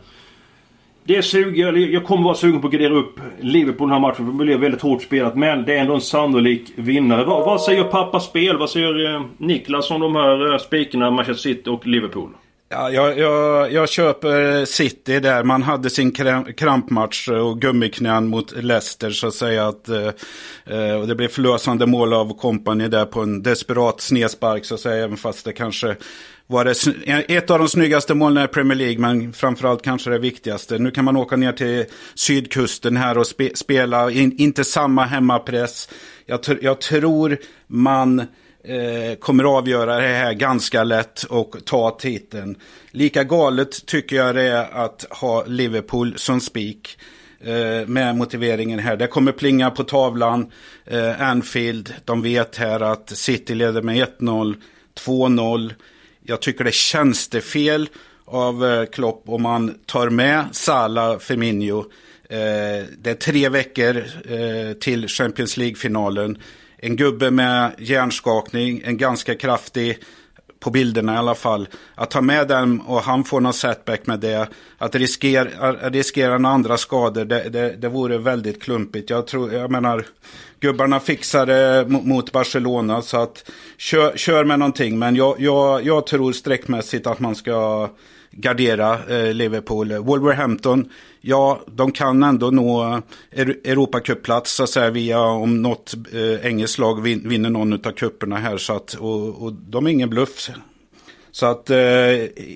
Det 1.04 1.22
suger, 1.22 1.72
jag 1.72 2.04
kommer 2.04 2.24
vara 2.24 2.34
sugen 2.34 2.60
på 2.60 2.66
att 2.66 2.72
gradera 2.72 2.94
upp 2.94 3.20
Liverpool 3.40 3.88
den 3.88 3.92
här 3.92 4.00
matchen 4.00 4.16
för 4.16 4.32
det 4.32 4.44
blir 4.44 4.58
väldigt 4.58 4.82
hårt 4.82 5.02
spelat. 5.02 5.36
Men 5.36 5.64
det 5.64 5.74
är 5.74 5.80
ändå 5.80 5.94
en 5.94 6.00
sannolik 6.00 6.72
vinnare. 6.74 7.24
Vad, 7.24 7.44
vad 7.44 7.62
säger 7.62 7.84
pappa 7.84 8.20
Spel? 8.20 8.58
Vad 8.58 8.70
säger 8.70 9.14
eh, 9.14 9.22
Niklas 9.38 9.90
om 9.90 10.00
de 10.00 10.16
här 10.16 10.52
eh, 10.52 10.58
spikarna 10.58 11.10
Manchester 11.10 11.54
City 11.54 11.70
och 11.70 11.86
Liverpool? 11.86 12.30
Ja, 12.72 12.90
jag, 12.90 13.18
jag, 13.18 13.72
jag, 13.72 13.88
köper 13.88 14.64
City 14.64 15.20
där. 15.20 15.44
Man 15.44 15.62
hade 15.62 15.90
sin 15.90 16.12
krampmatch 16.56 17.28
och 17.28 17.60
gummiknän 17.60 18.28
mot 18.28 18.52
Leicester 18.52 19.10
så 19.10 19.26
att 19.26 19.34
säga. 19.34 19.68
Att, 19.68 19.88
eh, 19.88 20.10
eh 20.66 21.00
och 21.00 21.08
det 21.08 21.14
blev 21.14 21.28
förlösande 21.28 21.86
mål 21.86 22.12
av 22.12 22.38
kompani 22.38 22.88
där 22.88 23.04
på 23.04 23.20
en 23.20 23.42
desperat 23.42 24.00
snedspark 24.00 24.64
så 24.64 24.74
att 24.74 24.80
säga. 24.80 25.04
Även 25.04 25.16
fast 25.16 25.44
det 25.44 25.52
kanske 25.52 25.96
var 26.46 26.64
det 26.64 26.86
eh, 27.06 27.36
ett 27.36 27.50
av 27.50 27.58
de 27.58 27.68
snyggaste 27.68 28.14
målen 28.14 28.44
i 28.44 28.48
Premier 28.48 28.78
League, 28.78 28.98
men 28.98 29.32
framförallt 29.32 29.82
kanske 29.82 30.10
det 30.10 30.18
viktigaste. 30.18 30.78
Nu 30.78 30.90
kan 30.90 31.04
man 31.04 31.16
åka 31.16 31.36
ner 31.36 31.52
till 31.52 31.84
sydkusten 32.14 32.96
här 32.96 33.18
och 33.18 33.26
spe, 33.26 33.50
spela, 33.54 34.10
in, 34.10 34.34
inte 34.38 34.64
samma 34.64 35.04
hemmapress. 35.04 35.88
Jag, 36.26 36.40
jag 36.62 36.80
tror 36.80 37.38
man 37.66 38.26
eh, 38.64 39.14
kommer 39.18 39.44
avgöra 39.44 39.96
det 39.96 40.08
här 40.08 40.32
ganska 40.32 40.84
lätt 40.84 41.22
och 41.22 41.56
ta 41.64 41.90
titeln. 41.90 42.56
Lika 42.90 43.24
galet 43.24 43.86
tycker 43.86 44.16
jag 44.16 44.34
det 44.34 44.42
är 44.42 44.84
att 44.84 45.06
ha 45.10 45.44
Liverpool 45.46 46.18
som 46.18 46.40
spik 46.40 46.98
eh, 47.40 47.86
med 47.86 48.16
motiveringen 48.16 48.78
här. 48.78 48.96
Det 48.96 49.06
kommer 49.06 49.32
plinga 49.32 49.70
på 49.70 49.84
tavlan. 49.84 50.50
Eh, 50.86 51.22
Anfield, 51.22 51.94
de 52.04 52.22
vet 52.22 52.56
här 52.56 52.80
att 52.80 53.10
City 53.10 53.54
leder 53.54 53.82
med 53.82 54.08
1-0, 54.20 54.54
2-0. 55.06 55.72
Jag 56.22 56.42
tycker 56.42 56.64
det 56.64 56.74
känns 56.74 57.28
det 57.28 57.40
fel 57.40 57.88
av 58.24 58.64
eh, 58.64 58.84
Klopp 58.84 59.22
om 59.26 59.42
man 59.42 59.74
tar 59.86 60.10
med 60.10 60.44
Salah, 60.52 61.18
Firmino. 61.18 61.84
Det 62.98 63.06
är 63.10 63.14
tre 63.14 63.48
veckor 63.48 64.04
till 64.74 65.08
Champions 65.08 65.56
League-finalen. 65.56 66.38
En 66.82 66.96
gubbe 66.96 67.30
med 67.30 67.72
hjärnskakning, 67.78 68.82
en 68.84 68.96
ganska 68.96 69.34
kraftig 69.34 69.98
på 70.60 70.70
bilderna 70.70 71.14
i 71.14 71.16
alla 71.16 71.34
fall. 71.34 71.68
Att 71.94 72.10
ta 72.10 72.20
med 72.20 72.48
den 72.48 72.80
och 72.80 73.00
han 73.00 73.24
får 73.24 73.40
någon 73.40 73.52
setback 73.52 74.06
med 74.06 74.20
det. 74.20 74.48
Att 74.78 74.94
riskera, 74.94 75.72
riskera 75.72 76.38
några 76.38 76.54
andra 76.54 76.76
skador, 76.76 77.24
det, 77.24 77.48
det, 77.48 77.76
det 77.76 77.88
vore 77.88 78.18
väldigt 78.18 78.62
klumpigt. 78.62 79.10
Jag, 79.10 79.26
tror, 79.26 79.52
jag 79.52 79.70
menar, 79.70 80.06
gubbarna 80.60 81.00
fixade 81.00 81.84
mot 81.88 82.32
Barcelona 82.32 83.02
så 83.02 83.22
att 83.22 83.50
kör, 83.78 84.16
kör 84.16 84.44
med 84.44 84.58
någonting. 84.58 84.98
Men 84.98 85.16
jag, 85.16 85.40
jag, 85.40 85.86
jag 85.86 86.06
tror 86.06 86.32
sträckmässigt 86.32 87.06
att 87.06 87.20
man 87.20 87.34
ska 87.34 87.88
gardera 88.30 88.98
eh, 89.08 89.34
Liverpool. 89.34 89.92
Wolverhampton, 89.92 90.88
ja, 91.20 91.60
de 91.66 91.92
kan 91.92 92.22
ändå 92.22 92.50
nå 92.50 92.94
eh, 93.30 93.48
Europacup-plats 93.48 94.54
så 94.54 94.62
att 94.62 94.70
säga 94.70 94.90
via 94.90 95.20
om 95.20 95.62
något 95.62 95.94
eh, 96.12 96.46
engelskt 96.46 96.78
lag 96.78 97.02
vin, 97.02 97.28
vinner 97.28 97.50
någon 97.50 97.72
av 97.72 97.92
kupperna 97.92 98.36
här. 98.36 98.58
Så 98.58 98.76
att, 98.76 98.94
och, 98.94 99.42
och 99.42 99.52
de 99.52 99.86
är 99.86 99.90
ingen 99.90 100.10
bluff. 100.10 100.50
Så 101.30 101.46
att 101.46 101.70
eh, 101.70 101.78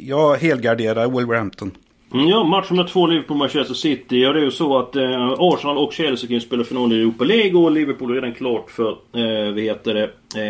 jag 0.08 0.36
helgarderar 0.36 1.06
Wolverhampton. 1.06 1.70
Mm, 2.14 2.28
ja, 2.28 2.44
match 2.44 2.70
nummer 2.70 2.84
två 2.84 3.06
Liverpool-Manchester 3.06 3.74
City. 3.74 4.20
Ja, 4.20 4.32
det 4.32 4.40
är 4.40 4.44
ju 4.44 4.50
så 4.50 4.78
att 4.78 4.96
eh, 4.96 5.34
Arsenal 5.38 5.78
och 5.78 5.92
Chelsea 5.92 6.28
kan 6.30 6.40
spela 6.40 6.64
final 6.64 6.92
i 6.92 7.00
Europa 7.00 7.24
League 7.24 7.60
och 7.60 7.72
Liverpool 7.72 8.10
är 8.10 8.14
redan 8.14 8.34
klart 8.34 8.70
för, 8.70 8.90
eh, 8.90 9.52
vad 9.52 9.60
heter 9.60 9.94
det, 9.94 10.02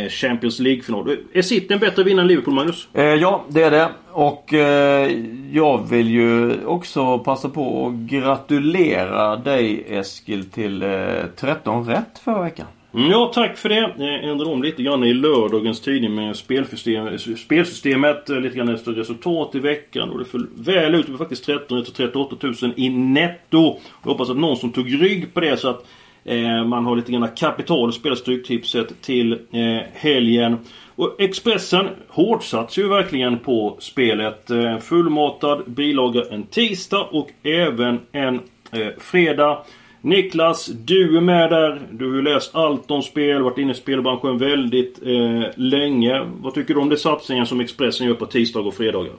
eh, 0.05 0.11
Champions 0.11 0.59
League-final. 0.61 1.11
Eh, 1.11 1.17
är 1.33 1.43
City 1.43 1.75
en 1.75 1.81
bättre 1.81 2.05
vinnare 2.05 2.23
än 2.23 2.29
Liverpool, 2.29 2.55
Magnus? 2.55 2.89
Eh, 2.93 3.05
ja, 3.05 3.45
det 3.49 3.63
är 3.63 3.71
det. 3.71 3.89
Och 4.11 4.55
eh, 4.55 5.11
jag 5.53 5.89
vill 5.91 6.09
ju 6.09 6.65
också 6.67 7.19
passa 7.19 7.49
på 7.49 7.87
att 7.87 7.95
gratulera 8.11 9.37
dig 9.37 9.85
Eskil 9.89 10.51
till 10.51 10.83
eh, 10.83 10.91
13 11.37 11.87
rätt 11.87 12.19
förra 12.25 12.43
veckan. 12.43 12.67
Mm, 12.95 13.11
ja, 13.11 13.31
tack 13.35 13.57
för 13.57 13.69
det. 13.69 13.77
Eh, 13.99 14.05
Jag 14.07 14.25
ändrade 14.25 14.51
om 14.51 14.63
lite 14.63 14.83
grann 14.83 15.05
i 15.05 15.15
lördagens 15.15 15.81
tidning 15.81 16.15
med 16.15 16.37
spelsystem, 16.37 17.19
spelsystemet. 17.19 18.31
Eh, 18.31 18.41
lite 18.41 18.57
grann 18.57 18.75
efter 18.75 18.93
resultat 18.93 19.55
i 19.55 19.59
veckan. 19.59 20.11
Och 20.11 20.19
det 20.19 20.25
föll 20.25 20.47
väl 20.55 20.95
ut. 20.95 21.07
Det 21.07 21.13
var 21.13 21.19
faktiskt 21.19 21.45
13 21.45 21.85
38 21.85 22.37
000 22.41 22.55
i 22.77 22.89
netto. 22.89 23.79
Jag 24.03 24.11
hoppas 24.11 24.31
att 24.31 24.37
någon 24.37 24.57
som 24.57 24.73
tog 24.73 25.03
rygg 25.03 25.35
på 25.35 25.41
det 25.41 25.57
så 25.57 25.69
att 25.69 25.87
eh, 26.25 26.65
man 26.65 26.85
har 26.87 26.97
lite 26.97 27.13
grann 27.13 27.29
kapital 27.37 27.89
att 27.89 27.95
spela 27.95 28.17
Stryktipset 28.17 29.03
till 29.03 29.33
eh, 29.33 29.83
helgen. 29.93 30.57
Och 30.97 31.17
Expressen 31.21 31.87
hårdsats 32.09 32.79
ju 32.79 32.89
verkligen 32.89 33.39
på 33.39 33.77
spelet. 33.81 34.51
Eh, 34.51 34.79
fullmatad 34.79 35.63
bilaga 35.67 36.23
en 36.31 36.43
tisdag 36.47 37.03
och 37.11 37.31
även 37.43 38.01
en 38.13 38.35
eh, 38.73 38.89
fredag. 38.99 39.59
Niklas, 40.05 40.67
du 40.67 41.17
är 41.17 41.21
med 41.21 41.51
där. 41.51 41.89
Du 41.93 42.09
har 42.09 42.15
ju 42.15 42.23
läst 42.23 42.55
allt 42.55 42.91
om 42.91 43.03
spel, 43.03 43.43
varit 43.43 43.59
inne 43.59 43.73
i 43.73 43.75
spelbranschen 43.75 44.39
väldigt 44.39 44.99
eh, 45.03 45.51
länge. 45.57 46.21
Vad 46.37 46.55
tycker 46.55 46.75
du 46.75 46.81
om 46.81 46.89
de 46.89 46.97
satsningar 46.97 47.45
som 47.45 47.61
Expressen 47.61 48.07
gör 48.07 48.15
på 48.15 48.27
tisdag 48.27 48.61
och 48.61 48.75
fredagar? 48.75 49.13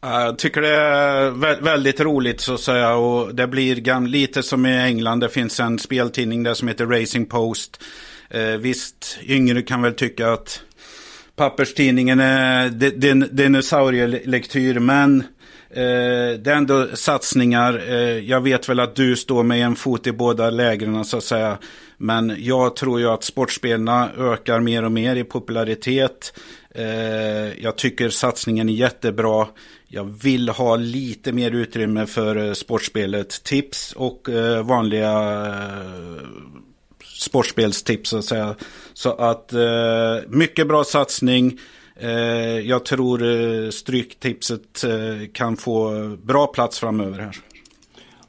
Jag 0.00 0.38
tycker 0.38 0.60
det 0.60 0.68
är 0.68 1.30
väldigt 1.62 2.00
roligt 2.00 2.40
så 2.40 2.54
att 2.54 2.60
säga 2.60 2.94
och 2.94 3.34
det 3.34 3.46
blir 3.46 4.06
lite 4.06 4.42
som 4.42 4.66
i 4.66 4.78
England. 4.78 5.20
Det 5.20 5.28
finns 5.28 5.60
en 5.60 5.78
speltidning 5.78 6.42
där 6.42 6.54
som 6.54 6.68
heter 6.68 6.86
Racing 6.86 7.30
Post. 7.30 7.84
Eh, 8.30 8.42
visst, 8.42 9.18
yngre 9.26 9.62
kan 9.62 9.82
väl 9.82 9.94
tycka 9.94 10.32
att 10.32 10.62
papperstidningen 11.36 12.20
är 12.20 12.68
dinosaurielektyr 13.34 14.78
men 14.78 15.20
Eh, 15.20 15.24
Eh, 15.70 16.38
det 16.38 16.50
är 16.50 16.56
ändå 16.56 16.86
satsningar. 16.94 17.82
Eh, 17.88 18.18
jag 18.18 18.40
vet 18.40 18.68
väl 18.68 18.80
att 18.80 18.96
du 18.96 19.16
står 19.16 19.42
med 19.42 19.64
en 19.64 19.76
fot 19.76 20.06
i 20.06 20.12
båda 20.12 20.50
lägren 20.50 21.04
så 21.04 21.16
att 21.16 21.24
säga. 21.24 21.58
Men 21.96 22.36
jag 22.38 22.76
tror 22.76 23.00
ju 23.00 23.08
att 23.08 23.24
sportspelarna 23.24 24.10
ökar 24.18 24.60
mer 24.60 24.84
och 24.84 24.92
mer 24.92 25.16
i 25.16 25.24
popularitet. 25.24 26.32
Eh, 26.74 27.62
jag 27.62 27.76
tycker 27.76 28.10
satsningen 28.10 28.68
är 28.68 28.72
jättebra. 28.72 29.46
Jag 29.88 30.04
vill 30.04 30.48
ha 30.48 30.76
lite 30.76 31.32
mer 31.32 31.50
utrymme 31.50 32.06
för 32.06 32.36
eh, 32.36 32.52
sportspelet. 32.52 33.44
Tips 33.44 33.92
och 33.92 34.28
eh, 34.28 34.66
vanliga 34.66 35.46
eh, 35.46 36.24
sportspelstips 37.14 38.10
så 38.10 38.18
att 38.18 38.24
säga. 38.24 38.54
Så 38.94 39.12
att 39.12 39.52
eh, 39.52 40.28
mycket 40.28 40.68
bra 40.68 40.84
satsning. 40.84 41.58
Eh, 42.00 42.10
jag 42.60 42.84
tror 42.84 43.22
eh, 43.22 43.70
Stryktipset 43.70 44.84
eh, 44.84 45.28
kan 45.32 45.56
få 45.56 45.90
bra 46.22 46.46
plats 46.46 46.80
framöver 46.80 47.18
här. 47.18 47.36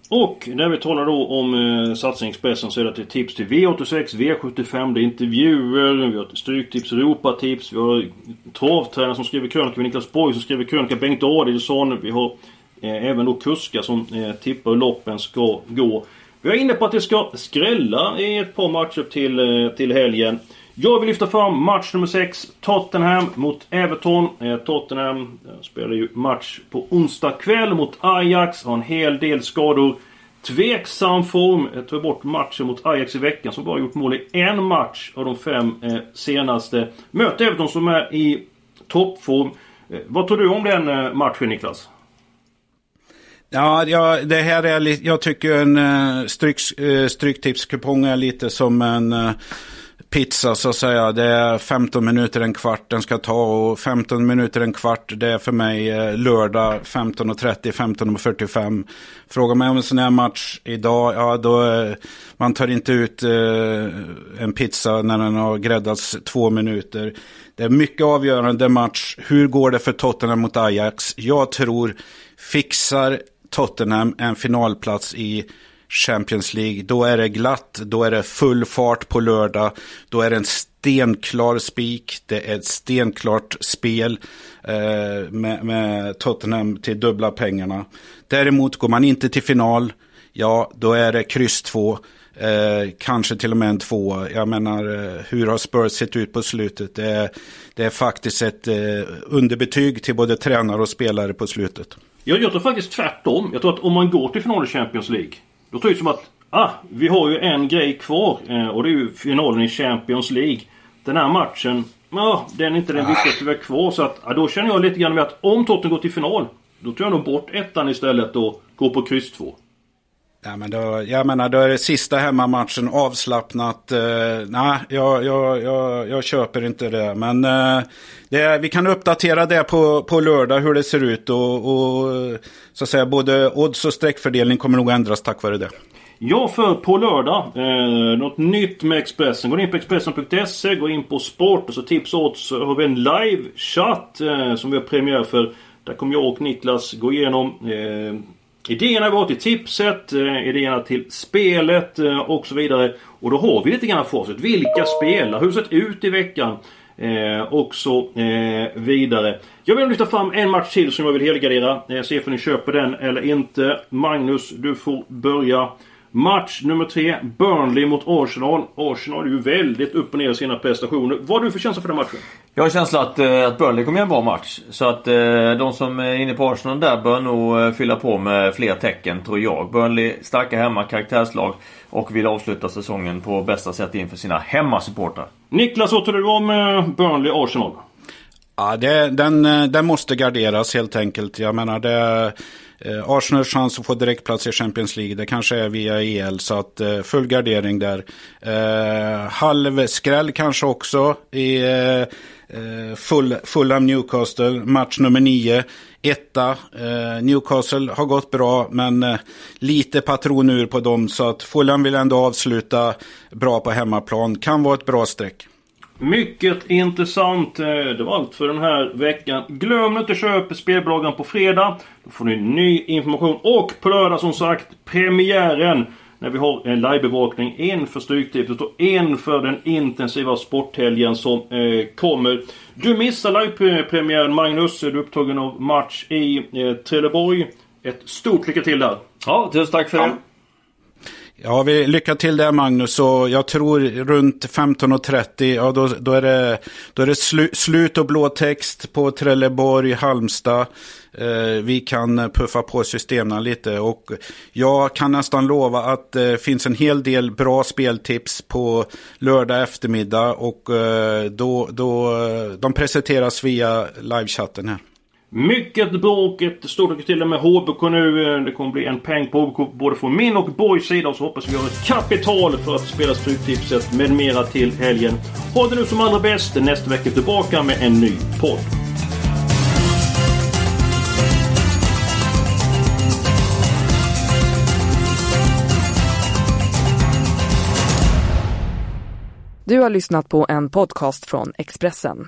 Och 0.10 0.50
när 0.54 0.70
vi 0.70 0.78
talar 0.78 1.06
då 1.06 1.28
om 1.28 1.54
eh, 1.54 1.94
satsning 1.94 2.30
Expressen 2.30 2.72
så 2.72 2.80
är 2.80 2.86
det 2.86 2.96
till 2.96 3.06
tips 3.06 3.36
till 3.36 3.48
V86, 3.48 4.16
V75, 4.16 4.94
det 4.94 5.00
är 5.00 5.04
intervjuer, 5.04 6.08
vi 6.12 6.18
har 6.18 6.28
Stryktips, 6.34 6.92
Europatips, 6.92 7.74
vi 7.74 7.78
har 7.78 8.06
travtränare 8.54 9.16
som 9.16 9.26
skriver 9.26 9.48
krönika, 9.48 9.82
Niklas 9.82 10.12
Borg 10.12 10.34
som 10.34 10.42
skriver 10.42 10.64
krönika, 10.64 10.96
Bengt 10.96 11.24
Adielsson, 11.24 12.02
vi 12.02 12.12
har 12.12 12.32
eh, 12.82 13.06
även 13.06 13.26
då 13.26 13.34
kuskar 13.34 13.82
som 13.82 14.00
eh, 14.14 14.36
tippar 14.36 14.72
hur 14.72 14.78
loppen 14.78 15.20
ska 15.20 15.62
gå. 15.68 16.06
Vi 16.42 16.50
är 16.50 16.56
inne 16.56 16.74
på 16.74 16.86
att 16.86 16.92
det 16.92 17.02
ska 17.02 17.32
skrälla 17.34 18.20
i 18.20 18.38
ett 18.38 18.56
par 18.56 18.70
matcher 18.70 19.04
till, 19.12 19.40
eh, 19.40 19.70
till 19.70 19.92
helgen. 19.92 20.40
Jag 20.82 21.00
vill 21.00 21.10
lyfta 21.10 21.28
fram 21.28 21.64
match 21.64 21.94
nummer 21.94 22.08
6. 22.08 22.48
Tottenham 22.62 23.30
mot 23.36 23.68
Everton. 23.70 24.30
Eh, 24.40 24.58
Tottenham 24.58 25.40
eh, 25.46 25.62
spelar 25.62 25.94
ju 25.94 26.10
match 26.14 26.60
på 26.70 26.88
onsdag 26.90 27.32
kväll 27.32 27.74
mot 27.74 27.98
Ajax. 28.00 28.64
Har 28.64 28.74
en 28.74 28.82
hel 28.82 29.18
del 29.18 29.44
skador. 29.44 29.96
Tveksam 30.42 31.24
form. 31.24 31.68
Eh, 31.76 31.84
jag 31.92 32.02
bort 32.02 32.24
matchen 32.24 32.68
mot 32.68 32.86
Ajax 32.86 33.16
i 33.16 33.18
veckan 33.18 33.54
som 33.54 33.64
bara 33.64 33.80
gjort 33.80 33.96
mål 33.96 34.14
i 34.14 34.28
en 34.32 34.64
match 34.64 35.12
av 35.16 35.26
de 35.26 35.36
fem 35.36 35.76
senaste. 36.14 36.88
Möter 37.12 37.46
Everton 37.46 37.70
som 37.70 37.88
är 37.88 38.16
i 38.16 38.44
toppform. 38.88 39.50
Vad 40.08 40.28
tror 40.28 40.38
du 40.38 40.50
om 40.50 40.64
den 40.64 41.18
matchen 41.18 41.50
Niklas? 41.50 41.90
Ja, 43.50 43.86
ja, 43.88 44.22
det 44.22 44.42
här 44.42 44.64
är 44.64 45.06
jag 45.06 45.22
tycker 45.22 45.52
en 45.52 45.78
uh, 45.78 46.26
stryk, 46.26 46.58
uh, 46.80 47.08
stryktipskupong 47.08 48.06
är 48.06 48.16
lite 48.16 48.50
som 48.50 48.82
en 48.82 49.14
uh, 49.14 49.32
pizza 50.10 50.56
så 50.56 50.70
att 50.70 50.76
säga. 50.76 51.12
Det 51.12 51.24
är 51.24 51.58
15 51.58 52.06
minuter, 52.06 52.42
en 52.42 52.54
kvart 52.54 52.90
den 52.90 53.02
ska 53.02 53.18
ta 53.18 53.44
och 53.44 53.80
15 53.80 54.26
minuter, 54.26 54.62
en 54.62 54.74
kvart 54.74 55.14
det 55.18 55.28
är 55.28 55.38
för 55.38 55.52
mig 55.52 55.90
eh, 55.90 56.18
lördag 56.18 56.82
15.30, 56.84 57.72
15.45. 57.72 58.88
Frågar 59.30 59.56
mig 59.56 59.70
om 59.70 59.78
en 59.78 59.84
sån 59.84 59.98
här 59.98 60.10
match 60.10 60.62
idag, 60.64 61.14
ja 61.14 61.38
då 61.38 61.72
eh, 61.72 61.94
man 62.38 62.54
tar 62.54 62.68
inte 62.68 62.92
ut 62.92 63.24
eh, 63.24 63.30
en 64.40 64.54
pizza 64.56 65.02
när 65.02 65.18
den 65.18 65.36
har 65.36 65.58
gräddats 65.58 66.18
två 66.24 66.50
minuter. 66.50 67.14
Det 67.56 67.64
är 67.64 67.70
mycket 67.70 68.06
avgörande 68.06 68.70
match. 68.70 69.16
Hur 69.18 69.48
går 69.48 69.72
det 69.72 69.80
för 69.80 69.92
Tottenham 69.92 70.40
mot 70.40 70.58
Ajax? 70.58 71.14
Jag 71.18 71.52
tror 71.52 71.96
fixar 72.38 73.20
Tottenham 73.50 74.16
en 74.18 74.36
finalplats 74.36 75.16
i 75.16 75.46
Champions 75.90 76.54
League. 76.54 76.84
Då 76.84 77.04
är 77.04 77.18
det 77.18 77.30
glatt, 77.30 77.82
då 77.86 78.04
är 78.04 78.12
det 78.12 78.24
full 78.24 78.66
fart 78.66 79.10
på 79.10 79.20
lördag. 79.20 79.72
Då 80.10 80.22
är 80.22 80.30
det 80.30 80.36
en 80.36 80.46
stenklar 80.46 81.58
spik, 81.58 82.18
det 82.26 82.52
är 82.52 82.56
ett 82.56 82.66
stenklart 82.66 83.58
spel 83.60 84.20
eh, 84.64 85.32
med, 85.32 85.64
med 85.64 86.20
Tottenham 86.20 86.78
till 86.78 87.00
dubbla 87.00 87.32
pengarna. 87.32 87.86
Däremot 88.28 88.76
går 88.76 88.88
man 88.88 89.04
inte 89.04 89.30
till 89.30 89.44
final, 89.44 89.94
ja 90.34 90.72
då 90.76 90.94
är 90.94 91.12
det 91.12 91.24
kryss 91.24 91.62
två. 91.62 92.00
Eh, 92.36 92.90
kanske 93.00 93.36
till 93.36 93.52
och 93.52 93.58
med 93.58 93.70
en 93.70 93.80
två. 93.80 94.28
Jag 94.34 94.48
menar, 94.48 94.86
eh, 94.96 95.22
hur 95.30 95.48
har 95.48 95.58
Spurs 95.58 95.92
sett 95.92 96.16
ut 96.16 96.34
på 96.34 96.42
slutet? 96.42 96.96
Det 96.96 97.06
är, 97.06 97.30
det 97.74 97.84
är 97.84 97.90
faktiskt 97.90 98.42
ett 98.42 98.68
eh, 98.68 98.76
underbetyg 99.26 100.04
till 100.04 100.16
både 100.16 100.38
tränare 100.38 100.82
och 100.82 100.90
spelare 100.90 101.34
på 101.34 101.48
slutet. 101.48 101.98
Jag, 102.24 102.42
jag 102.42 102.52
tror 102.52 102.62
faktiskt 102.62 102.92
tvärtom. 102.92 103.50
Jag 103.54 103.62
tror 103.62 103.74
att 103.74 103.80
om 103.80 103.94
man 103.94 104.10
går 104.10 104.30
till 104.30 104.42
final 104.42 104.66
i 104.66 104.68
Champions 104.68 105.10
League 105.10 105.34
då 105.72 105.80
tror 105.80 105.92
jag 105.92 105.98
som 105.98 106.08
att 106.08 106.30
ah, 106.50 106.70
vi 106.90 107.08
har 107.08 107.30
ju 107.30 107.38
en 107.38 107.68
grej 107.68 107.98
kvar 107.98 108.40
eh, 108.48 108.68
och 108.68 108.84
det 108.84 108.90
är 108.90 108.92
ju 108.92 109.14
finalen 109.14 109.62
i 109.62 109.70
Champions 109.70 110.32
League. 110.32 110.60
Den 111.04 111.18
här 111.18 111.28
matchen, 111.28 111.84
ja, 112.10 112.48
den 112.58 112.74
är 112.74 112.78
inte 112.78 112.94
den 112.94 113.08
viktigaste 113.08 113.46
vi 113.46 113.52
har 113.52 113.58
kvar. 113.58 113.92
Så 113.92 114.04
att, 114.04 114.20
ah, 114.24 114.34
då 114.34 114.48
känner 114.48 114.70
jag 114.70 114.82
lite 114.82 115.00
grann 115.00 115.16
med 115.16 115.24
att 115.24 115.38
om 115.42 115.66
Tottenham 115.66 115.90
går 115.96 116.02
till 116.02 116.12
final, 116.12 116.48
då 116.80 116.92
tar 116.92 117.06
jag 117.06 117.12
nog 117.12 117.24
bort 117.24 117.50
ettan 117.54 117.90
istället 117.90 118.36
och 118.36 118.62
går 118.76 118.90
på 118.90 119.02
kryss 119.02 119.32
2. 119.32 119.56
Ja, 120.42 120.58
men 120.58 120.70
då, 120.70 121.04
jag 121.08 121.28
menar, 121.28 121.50
då 121.50 121.58
är 121.58 121.70
det 121.70 121.78
sista 121.78 122.18
hemmamatchen 122.18 122.90
avslappnat. 122.90 123.92
Eh, 123.92 124.00
nej, 124.48 124.80
jag, 124.90 125.26
jag, 125.26 125.64
jag, 125.64 126.10
jag 126.10 126.24
köper 126.24 126.66
inte 126.66 126.90
det. 126.90 127.16
Men 127.16 127.46
eh, 127.46 127.80
det, 128.30 128.58
vi 128.58 128.70
kan 128.70 128.88
uppdatera 128.88 129.46
det 129.46 129.64
på, 129.64 130.04
på 130.04 130.20
lördag 130.20 130.60
hur 130.60 130.74
det 130.74 130.84
ser 130.84 131.04
ut. 131.04 131.30
Och, 131.30 131.56
och 131.56 132.12
så 132.74 132.84
att 132.84 132.90
säga, 132.90 133.06
både 133.06 133.50
odds 133.50 133.86
och 133.86 133.94
streckfördelning 133.94 134.58
kommer 134.58 134.78
nog 134.78 134.90
ändras 134.90 135.22
tack 135.22 135.44
vare 135.44 135.58
det. 135.58 135.70
Ja, 136.20 136.48
för 136.48 136.74
på 136.74 136.98
lördag. 136.98 137.52
Eh, 137.56 138.18
något 138.18 138.38
nytt 138.38 138.84
med 138.84 138.98
Expressen. 138.98 139.52
Gå 139.52 139.60
in 139.60 139.72
på 139.72 139.78
Expressen.se, 139.78 140.70
eh, 140.70 140.76
gå 140.76 140.90
in 140.90 141.04
på 141.04 141.20
Sport 141.20 141.68
och 141.68 141.74
så 141.74 141.82
tips 141.82 142.14
och 142.14 142.26
odds 142.26 142.52
har 142.52 142.76
vi 142.76 142.86
en 142.86 142.96
live-chatt 142.96 144.22
eh, 144.22 144.56
som 144.56 144.72
vi 144.72 144.78
har 144.78 144.84
premiär 144.84 145.24
för. 145.24 145.54
Där 145.84 145.94
kommer 145.94 146.14
jag 146.14 146.26
och 146.26 146.42
Niklas 146.42 146.94
gå 146.94 147.14
igenom 147.14 147.48
eh, 147.48 148.39
Idéerna 148.70 149.10
går 149.10 149.26
till 149.26 149.40
tipset, 149.40 150.14
eh, 150.14 150.48
idéerna 150.48 150.80
till 150.80 151.12
spelet 151.12 152.00
eh, 152.00 152.20
och 152.20 152.48
så 152.48 152.56
vidare. 152.56 152.94
Och 153.20 153.32
då 153.32 153.38
har 153.38 153.64
vi 153.64 153.72
lite 153.72 153.88
grann 153.88 154.06
facit. 154.06 154.40
Vilka 154.40 154.86
spelar? 154.86 155.40
Hur 155.40 155.48
det 155.48 155.54
sett 155.54 155.74
ut 155.74 156.04
i 156.04 156.10
veckan? 156.10 156.58
Eh, 156.98 157.42
och 157.42 157.76
så 157.76 158.00
eh, 158.16 158.68
vidare. 158.74 159.40
Jag 159.64 159.76
vill 159.76 159.90
lyfta 159.90 160.06
fram 160.06 160.32
en 160.32 160.50
match 160.50 160.74
till 160.74 160.92
som 160.92 161.06
jag 161.06 161.14
vill 161.14 161.22
helgardera. 161.22 161.82
Eh, 161.90 162.02
se 162.02 162.20
om 162.26 162.32
ni 162.32 162.38
köper 162.38 162.72
den 162.72 162.94
eller 162.94 163.22
inte. 163.22 163.80
Magnus, 163.90 164.50
du 164.50 164.76
får 164.76 165.04
börja. 165.08 165.70
Match 166.12 166.62
nummer 166.64 166.86
tre, 166.86 167.16
Burnley 167.38 167.86
mot 167.86 168.04
Arsenal. 168.06 168.64
Arsenal 168.76 169.26
är 169.26 169.30
ju 169.30 169.42
väldigt 169.42 169.96
upp 169.96 170.14
och 170.14 170.20
ner 170.20 170.30
i 170.30 170.36
sina 170.36 170.56
prestationer. 170.56 171.18
Vad 171.22 171.38
har 171.38 171.46
du 171.46 171.52
för 171.52 171.60
känsla 171.60 171.82
för 171.82 171.90
den 171.90 171.98
matchen? 171.98 172.20
Jag 172.54 172.64
har 172.64 172.70
känsla 172.70 173.02
att, 173.02 173.20
eh, 173.20 173.48
att 173.48 173.58
Burnley 173.58 173.86
kommer 173.86 173.98
göra 173.98 174.04
en 174.04 174.10
bra 174.10 174.22
match. 174.22 174.60
Så 174.70 174.90
att 174.90 175.08
eh, 175.08 175.52
de 175.60 175.74
som 175.74 176.00
är 176.00 176.14
inne 176.14 176.34
på 176.34 176.50
Arsenal 176.50 176.80
där 176.80 177.02
bör 177.02 177.22
nog 177.22 177.60
eh, 177.60 177.72
fylla 177.72 177.96
på 177.96 178.18
med 178.18 178.56
fler 178.56 178.76
tecken, 178.76 179.24
tror 179.24 179.40
jag. 179.40 179.72
Burnley, 179.72 180.14
starka 180.22 180.58
hemma, 180.58 180.84
karaktärslag 180.84 181.54
och 181.90 182.16
vill 182.16 182.28
avsluta 182.28 182.70
säsongen 182.70 183.22
på 183.22 183.42
bästa 183.42 183.74
sätt 183.74 183.96
inför 183.96 184.18
sina 184.18 184.38
hemmasupportrar. 184.38 185.28
Niklas, 185.50 185.92
vad 185.92 186.06
tror 186.06 186.18
du 186.18 186.24
om 186.24 186.52
Burnley-Arsenal? 186.98 187.72
Ja, 188.56 188.78
det, 188.78 189.10
den, 189.10 189.44
den 189.72 189.86
måste 189.86 190.16
garderas 190.16 190.74
helt 190.74 190.96
enkelt. 190.96 191.40
Jag 191.40 191.56
menar 191.56 191.80
det... 191.80 192.34
Eh, 192.82 193.10
Arsenals 193.10 193.48
chans 193.48 193.80
att 193.80 193.86
få 193.86 193.96
direktplats 193.96 194.48
i 194.48 194.52
Champions 194.52 194.98
League, 194.98 195.16
det 195.16 195.26
kanske 195.26 195.56
är 195.56 195.70
via 195.70 196.04
EL, 196.04 196.40
så 196.40 196.60
att 196.60 196.80
eh, 196.80 197.02
full 197.02 197.28
gardering 197.28 197.80
där. 197.80 198.06
Eh, 198.42 199.30
halvskräll 199.32 200.32
kanske 200.32 200.66
också 200.66 201.16
i 201.32 201.62
eh, 201.62 202.02
eh, 202.02 202.96
full, 202.96 203.36
Fulham 203.44 203.86
Newcastle, 203.86 204.50
match 204.50 205.00
nummer 205.00 205.20
nio. 205.20 205.64
Etta, 206.02 206.50
eh, 206.52 207.22
Newcastle 207.22 207.92
har 207.92 208.06
gått 208.06 208.32
bra, 208.32 208.68
men 208.72 209.04
eh, 209.04 209.18
lite 209.60 210.02
patron 210.02 210.50
ur 210.50 210.66
på 210.66 210.80
dem, 210.80 211.10
så 211.10 211.30
att 211.30 211.44
Fulham 211.44 211.84
vill 211.84 211.96
ändå 211.96 212.18
avsluta 212.18 212.94
bra 213.32 213.60
på 213.60 213.72
hemmaplan. 213.72 214.36
Kan 214.36 214.64
vara 214.64 214.74
ett 214.74 214.86
bra 214.86 215.06
streck. 215.06 215.49
Mycket 216.02 216.70
intressant. 216.72 217.60
Eh, 217.60 217.66
det 217.68 218.04
var 218.04 218.16
allt 218.16 218.36
för 218.36 218.48
den 218.48 218.58
här 218.58 218.92
veckan. 218.94 219.44
Glöm 219.48 219.98
inte 219.98 220.12
att 220.12 220.18
köpa 220.18 220.56
spelbolagen 220.56 221.14
på 221.14 221.24
fredag. 221.24 221.78
Då 222.04 222.10
får 222.12 222.26
ni 222.26 222.36
ny 222.36 222.84
information. 222.84 223.40
Och 223.44 223.72
på 223.82 223.90
lördag 223.90 224.20
som 224.20 224.34
sagt 224.34 224.68
premiären. 224.86 225.86
När 226.22 226.30
vi 226.30 226.38
har 226.38 226.68
en 226.68 226.82
livebevakning 226.82 227.56
inför 227.58 228.00
Stryktipset 228.00 228.62
och 228.62 228.76
inför 228.78 229.42
den 229.42 229.62
intensiva 229.64 230.36
sporthelgen 230.36 231.16
som 231.16 231.40
eh, 231.40 231.86
kommer. 231.96 232.42
Du 232.74 232.98
missar 232.98 233.42
livepremiären 233.42 234.34
Magnus. 234.34 234.80
Du 234.80 234.88
är 234.88 234.96
upptagen 234.96 235.38
av 235.40 235.62
match 235.62 236.06
i 236.10 236.38
eh, 236.38 236.74
Trelleborg. 236.74 237.48
Ett 237.84 238.02
stort 238.06 238.48
lycka 238.48 238.62
till 238.62 238.80
där. 238.80 238.98
Ja, 239.26 239.50
tusen 239.54 239.72
tack 239.72 239.90
för 239.90 239.98
det. 239.98 240.14
Ja, 241.44 241.64
vi 241.64 241.88
lycka 241.88 242.16
till 242.16 242.38
där 242.38 242.52
Magnus. 242.52 243.00
Och 243.00 243.30
jag 243.30 243.48
tror 243.48 243.80
runt 243.80 244.46
15.30, 244.46 245.56
ja 245.56 245.72
då, 245.72 245.88
då 245.88 246.12
är 246.12 246.22
det, 246.22 246.58
då 246.94 247.02
är 247.02 247.08
det 247.08 247.16
slu, 247.16 247.50
slut 247.54 247.98
och 247.98 248.06
blå 248.06 248.30
text 248.30 248.94
på 248.94 249.12
Trelleborg, 249.12 249.94
Halmstad. 249.94 250.66
Eh, 251.12 251.64
vi 251.64 251.80
kan 251.80 252.32
puffa 252.34 252.62
på 252.62 252.84
systemen 252.84 253.44
lite. 253.44 253.80
Och 253.80 254.12
jag 254.52 254.96
kan 254.96 255.12
nästan 255.12 255.48
lova 255.48 255.80
att 255.80 256.12
det 256.12 256.32
eh, 256.32 256.38
finns 256.38 256.66
en 256.66 256.76
hel 256.76 257.04
del 257.04 257.32
bra 257.32 257.64
speltips 257.64 258.42
på 258.42 258.86
lördag 259.18 259.64
eftermiddag. 259.64 260.34
Och 260.34 260.76
eh, 260.76 261.26
då, 261.26 261.70
då, 261.72 262.18
eh, 262.26 262.52
de 262.52 262.74
presenteras 262.74 263.44
via 263.44 263.88
livechatten 264.02 264.70
här. 264.70 264.80
Mycket 265.32 266.02
bra 266.02 266.16
och 266.16 266.42
ett 266.42 266.70
stort 266.70 266.92
lycka 266.92 267.04
till 267.04 267.26
med 267.26 267.40
HBK 267.40 267.82
nu. 267.82 268.40
Det 268.46 268.52
kommer 268.52 268.72
bli 268.72 268.86
en 268.86 269.00
peng 269.00 269.28
på 269.28 269.46
HBK 269.46 269.74
både 269.74 269.96
från 269.96 270.16
min 270.16 270.38
och 270.38 270.50
Borgs 270.52 270.88
sida. 270.88 271.10
Och 271.10 271.16
så 271.16 271.24
hoppas 271.24 271.50
vi 271.50 271.58
har 271.58 271.66
ett 271.66 271.86
kapital 271.88 272.58
för 272.58 272.76
att 272.76 272.82
spela 272.88 273.14
Stryktipset 273.14 273.94
med 273.94 274.12
mera 274.12 274.44
till 274.44 274.72
helgen. 274.72 275.14
Ha 275.56 275.68
det 275.68 275.76
nu 275.76 275.86
som 275.86 276.02
allra 276.02 276.20
bäst. 276.20 276.56
Nästa 276.56 276.90
vecka 276.90 277.10
tillbaka 277.10 277.64
med 277.64 277.78
en 277.82 278.02
ny 278.02 278.12
podd. 278.42 278.60
Du 289.66 289.80
har 289.80 289.90
lyssnat 289.90 290.30
på 290.30 290.46
en 290.50 290.70
podcast 290.70 291.30
från 291.30 291.54
Expressen. 291.58 292.28